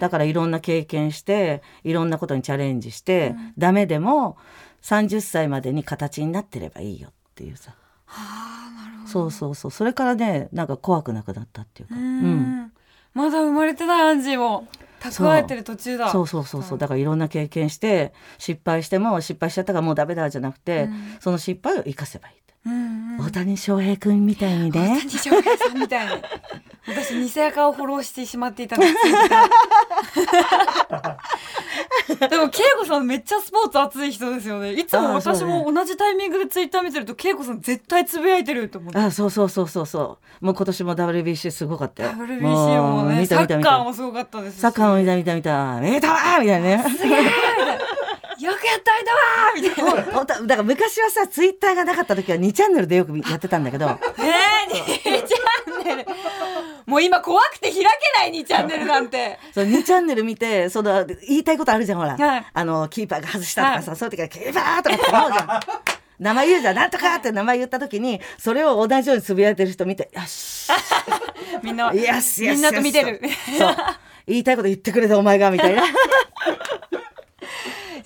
[0.00, 4.36] だからいろんな経験していろんなことにチャレンジして、うん、ダメでも
[4.82, 7.74] 30歳までに形になってればいいよっていうさ。
[8.04, 9.08] はあ、なるほど。
[9.08, 9.70] そうそうそう。
[9.70, 11.94] それからねなんか怖くなくなったっていうか。
[11.94, 12.72] うん、うん、
[13.14, 14.68] まだ生まれてないアンジーも
[15.00, 16.10] 蓄えてる途中だ。
[16.10, 16.26] そう。
[16.26, 24.98] そうそうそうだからいろんな経験して失敗しても失敗しちゃったからもうダメだじゃなくて、うん、その失敗を生かせばいいうんうん、大谷翔平君みたいにね。
[24.98, 26.22] 大谷翔平さんみたいに。
[26.88, 28.94] 私偽アカをフォローしてしまっていたんです
[32.28, 32.48] でも恵
[32.78, 34.72] 子さんめっちゃスポーツ熱い人ですよね。
[34.72, 38.98] いつも私も同じタイミングでツイッター見てると恵子さん絶対つぶやいてると思って。
[38.98, 40.44] あそうそうそうそうそう。
[40.44, 42.10] もう今年も WBC すごかったよ。
[42.10, 45.80] WBC もねサッカーもすごかったですサッカーも見た見た見た。
[45.80, 46.84] 見たわみたいなね。
[46.96, 47.22] すげえ
[48.38, 49.18] よくやったいだわ
[49.54, 50.24] みたいな。
[50.24, 53.86] だから昔はさ、ツイッターがなかった時は2チャンネルでよくやってたんだけど。
[53.86, 56.06] えー、2チャンネル。
[56.86, 57.84] もう今怖くて開け
[58.18, 59.38] ない2チャンネルなんて。
[59.54, 62.16] そう、2チャンネル見て、その、言いたいことあるじゃん、ほら。
[62.16, 65.60] はい、あの、キーパーが外したとかさ、はい、そういう時は、キーパーとかって思うじゃん。
[66.18, 70.70] 名前言うじゃん、なんとかって名前言った時に、それを同じようにつぶやいてる人見て、よし。
[71.62, 73.20] みんな、よし、みんなと見てる。
[73.58, 73.76] そう。
[74.26, 75.84] 言いたいこと言ってくれたお前が、みたいな。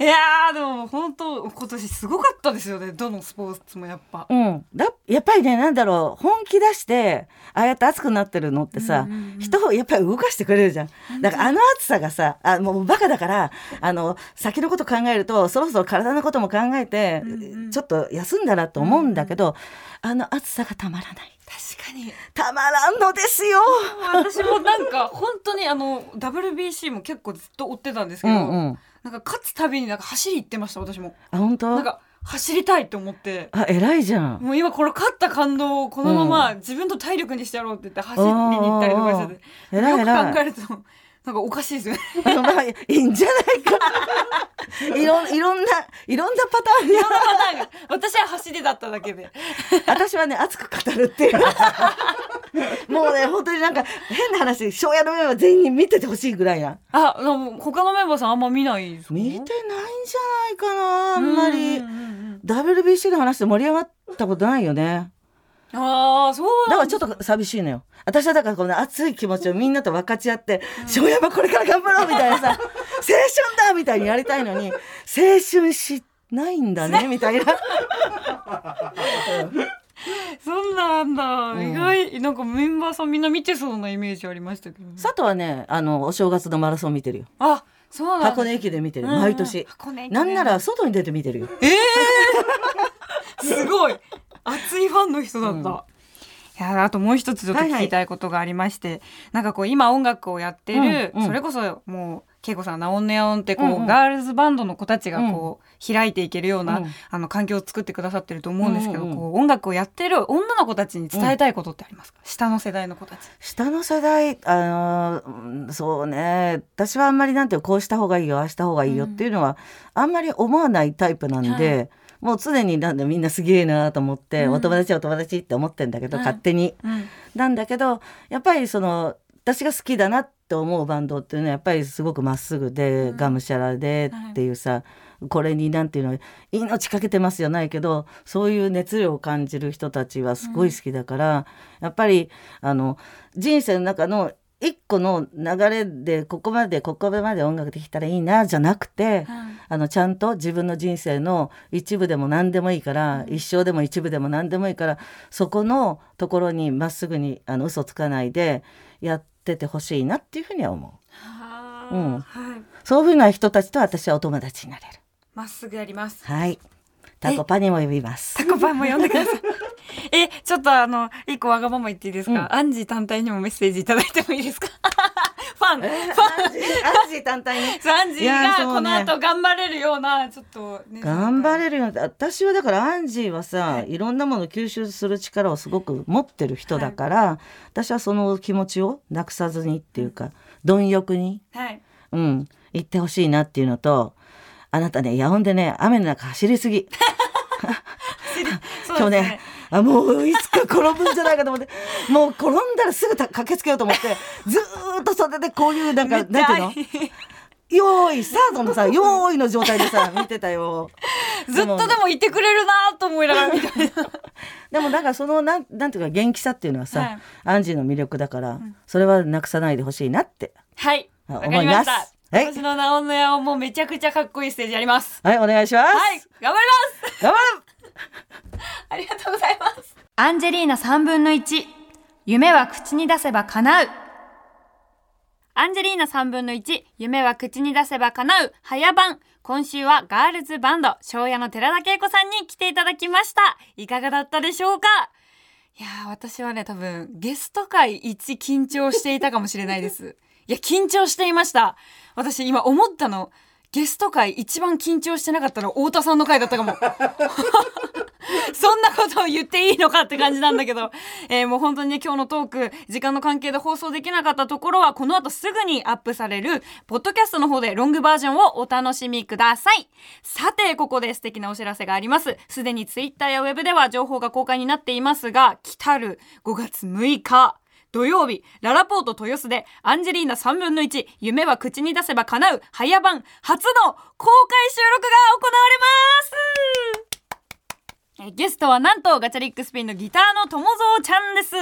[0.01, 4.27] いやでも本当今年すごかったですよねどのスポーツもやっぱ。
[4.31, 10.89] うん、だやっぱりねなんだろう本気出してああやって熱くなってるのってさ、うんうんうん、人をやっぱり動かしてくれるじゃん。
[11.21, 13.51] だからあの暑さがさあもうバカだから
[13.83, 19.49] あの先のこと考えるとそろそろ体のことも考えて、うんうん、ちょっと休んだらと思うんだけど、
[20.03, 21.37] うんうん、あの暑さがたまらない。
[21.77, 22.11] 確かに。
[22.33, 23.61] たまらんのですよ。
[24.15, 31.15] 私もなんか本当にあの WBC も結構ずっと追ってたんですけど、うんうんなんか勝つたびになんか走り行ってました私も。
[31.31, 31.75] あ本当？
[31.75, 33.49] なんか走りたいと思って。
[33.53, 34.43] あ偉いじゃん。
[34.43, 39.41] もう今この勝った感動をこのまま自分と体力にしてやろうって言って走りに行ったりとかしてて。
[39.73, 40.27] 偉い偉い。
[40.29, 40.61] よく考えると
[41.31, 42.01] なんかおかしいですよね。
[42.43, 43.79] まあいいんじゃないか。
[44.97, 45.71] いろいろんな
[46.07, 47.71] いろんなパターンいろんなパターンが。
[47.89, 49.31] 私は走りだっただけで。
[49.87, 51.39] 私はね熱く語るっていう。
[52.93, 56.79] もうね本当になんか変な話庄屋のメンバー全員に見ててほしいぐらいな。
[56.91, 57.15] あ
[57.61, 65.13] 他のメンバーさんあんま見ない見てないんじゃないかなあんまり、うんうんうん、WBC の話で盛り上がったことないよね。
[65.73, 72.67] ああそうだからちょっと寂しいのよ私はだからこの熱い気持ちをみんなと分かち合って「庄、うん、山これから頑張ろう」みたいなさ「青春
[73.69, 74.79] だ!」みたいにやりたいのに青
[75.51, 77.45] 春しないんだねみたいな。
[80.43, 82.21] そんなんだ、うん、意外。
[82.21, 87.25] なんかメンバーさんみんな見てそうなイメージありましたけど、ね、佐藤はねあのお正月のマラソン見てるよ。
[87.39, 89.67] あそうなん箱根駅で見てる、毎年。
[90.11, 91.49] なんなら外に出て見てるよ。
[91.61, 93.97] ええー、 すごい。
[94.45, 95.75] 熱いファンの人だった、うん。
[95.75, 95.81] い
[96.63, 103.87] やあともう一つちょっと聞きたいことがありまして、はいはい、なんかこう今音楽をやってる、うんうん、それこそもう恵子さんナオンネオンってこう、うんうん。
[103.87, 106.87] ガールズバンドの子たちがこう、開いていけるような、うん。
[107.11, 113.21] あの環境を作ってくださってると思うんですけど、うんうんこう音楽をやってる女の子たちに伝えたいことってありますか、下の世代の子たち。
[113.41, 116.63] 下の世代あのうんそうね。
[116.75, 119.57] 私はあんまりなんていうこうした方がいいよああした方がいいよっていうのは、
[119.95, 121.91] あんまり思わないタイプなんで、
[122.21, 124.53] もう常になんでみんなすげえなと思って、うん。
[124.53, 126.75] お友達はお友達って思ってんだけど、はい勝手に。
[126.85, 127.05] うん。
[127.35, 133.17] なんだけどやっぱりその私が好きだなって思うバンドっていうのはやっぱりすごくまっすぐで、うん。
[133.17, 134.83] がむしゃらでっていうさ、
[135.29, 136.19] これになんていうの
[136.51, 141.47] 命かけてますじゃないけどそういう熱量を感じる人たちはすごい好きだから、
[141.81, 142.97] やっぱりあの
[143.37, 149.27] 人生の中の一個の流れでここまでここまで音楽できたらいいなじゃなくて、
[149.69, 154.99] あのちゃんと自分の人生の一部でも何でもいいから、一生でも一部でも何でもいいから
[155.31, 158.63] そこのところにまっすぐにあの嘘つかないで
[159.01, 160.93] やっててほしいなっていうふうには思う。
[161.11, 162.21] はうん。
[162.21, 162.63] はい。
[162.85, 165.01] そういうふうな人たちと私はお友達になれる。
[165.35, 166.25] まっすぐやります。
[166.27, 166.59] はい
[167.21, 168.35] タコパにも呼びます。
[168.35, 169.41] タコパンも呼んでください。
[170.13, 172.47] え、ちょっとあの、一個わがまま言っていいですか、うん。
[172.51, 174.69] アンジー単体にもメッセージいただいてもいいですか？
[175.61, 175.93] ファン、ファン。
[175.93, 176.63] アンジー
[177.11, 177.67] ジー単体に？
[177.91, 181.65] アンジーがこの後頑張れるような、ちょっと、ね、頑張る。
[181.65, 183.93] れるように私はだからアンジーはさ、はい。
[183.93, 187.39] い、ろんなものを吸収する力をすごく持ってる人だから、
[187.71, 190.31] 私はその気持ちをなくさずにっていうか
[190.65, 191.83] 貪欲に、はい。
[192.13, 194.15] うん、言ってほしいなっていうのと
[194.73, 196.89] あなたね野音でね雨の中走りすぎ。
[198.89, 199.41] 今日ね。
[199.71, 201.69] あもういつか転ぶんじゃないかと思って。
[202.11, 204.17] もう転んだらすぐた駆けつけようと思って
[204.47, 206.73] ずーっと袖でこういうなんかなんていうの？
[207.71, 210.91] よーいスタートのさよーいの状態でさ 見てたよ。
[211.49, 213.69] ずっとでもいてくれるなと思いながら見て
[214.73, 217.19] でもなんかそのなんなんていうか元気さっていうのはさ、はい。
[217.45, 220.53] アンジーの魅力だから、それはなくさないでほしいなって。
[220.77, 221.09] はい。
[221.29, 221.91] 思います。
[221.91, 225.21] はい私のナオンのヤオもめちゃくちゃかっこいいステージやります。
[225.25, 226.23] はいお願いします、はい。
[226.41, 226.67] 頑張り
[227.03, 227.63] ます頑張る
[228.89, 229.97] ありがとうございます。
[230.15, 231.67] アンジェリーナ3分の1。
[232.27, 233.89] 夢は口に出せば叶う。
[235.55, 236.85] アンジェリーナ3分の1。
[236.99, 238.55] 夢は口に出せば叶う。
[238.63, 239.19] 早番。
[239.43, 243.59] 今週はガールズバンド、庄屋の寺田恵子さんに来ていただきました。
[243.77, 244.87] いかがだったでしょうか？
[245.77, 250.17] いやー、私はね、多分、ゲスト会一緊張していたかもしれないです。
[250.51, 251.77] いや、緊張していました。
[252.17, 253.31] 私今思ったの。
[253.71, 256.75] ゲスト会一番緊張してなかったの太田さんの回だったかも。
[258.53, 260.91] そんなことを言っていいのかって感じなんだけど、
[261.29, 269.89] えーもう本当にね、今日のトーク、時間の関係で放送できなかったところは、この後すぐにアップされる、ポッドキャストの方でロングバージョンをお楽しみください。
[270.25, 272.37] さて、ここで素敵なお知らせがあります。
[272.49, 277.60] すでにツイッターやウェブでは情報が公開になっていますが、来たる5月6日、
[277.93, 285.87] 土曜日、ララポート豊洲で、アンジェリーナ3分の1、夢は口に出せば叶う、早番、初の公開収録が行われま
[286.25, 287.11] す。
[288.37, 291.57] ゲストはなんとガチャリックスピンのギターの友蔵ちゃんです、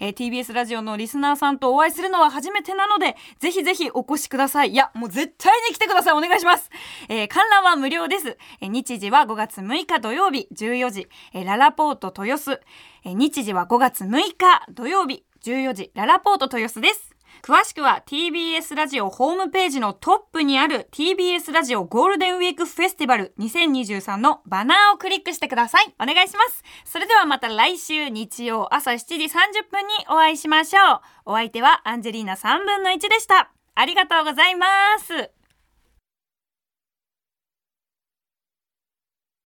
[0.00, 4.72] えー TBS ラジオのリスナーさんとお会いするのは初めてなのでぜひぜひお越しください。
[4.72, 6.14] いやもう絶対に来てください。
[6.14, 6.68] お願いします、
[7.08, 12.60] えー観覧は無料です、えー日時は5月6日土曜日14時、えーララポート豊洲、
[13.04, 15.22] え日時は5月6日土曜日。
[15.44, 17.10] 14時ララポート豊洲です
[17.42, 25.94] 詳しくは TBS ラジオホームページのトップにある TBS ラジオゴールデンウィークフェスティバル2023のバナーをクリックしてください。
[25.98, 26.62] お願いします。
[26.84, 29.28] それではまた来週日曜朝7時30
[29.70, 31.00] 分にお会いしましょう。
[31.26, 33.50] お相手はアンジェリーナ3分の1でした。
[33.74, 34.66] ありがとうございま
[34.98, 35.39] す。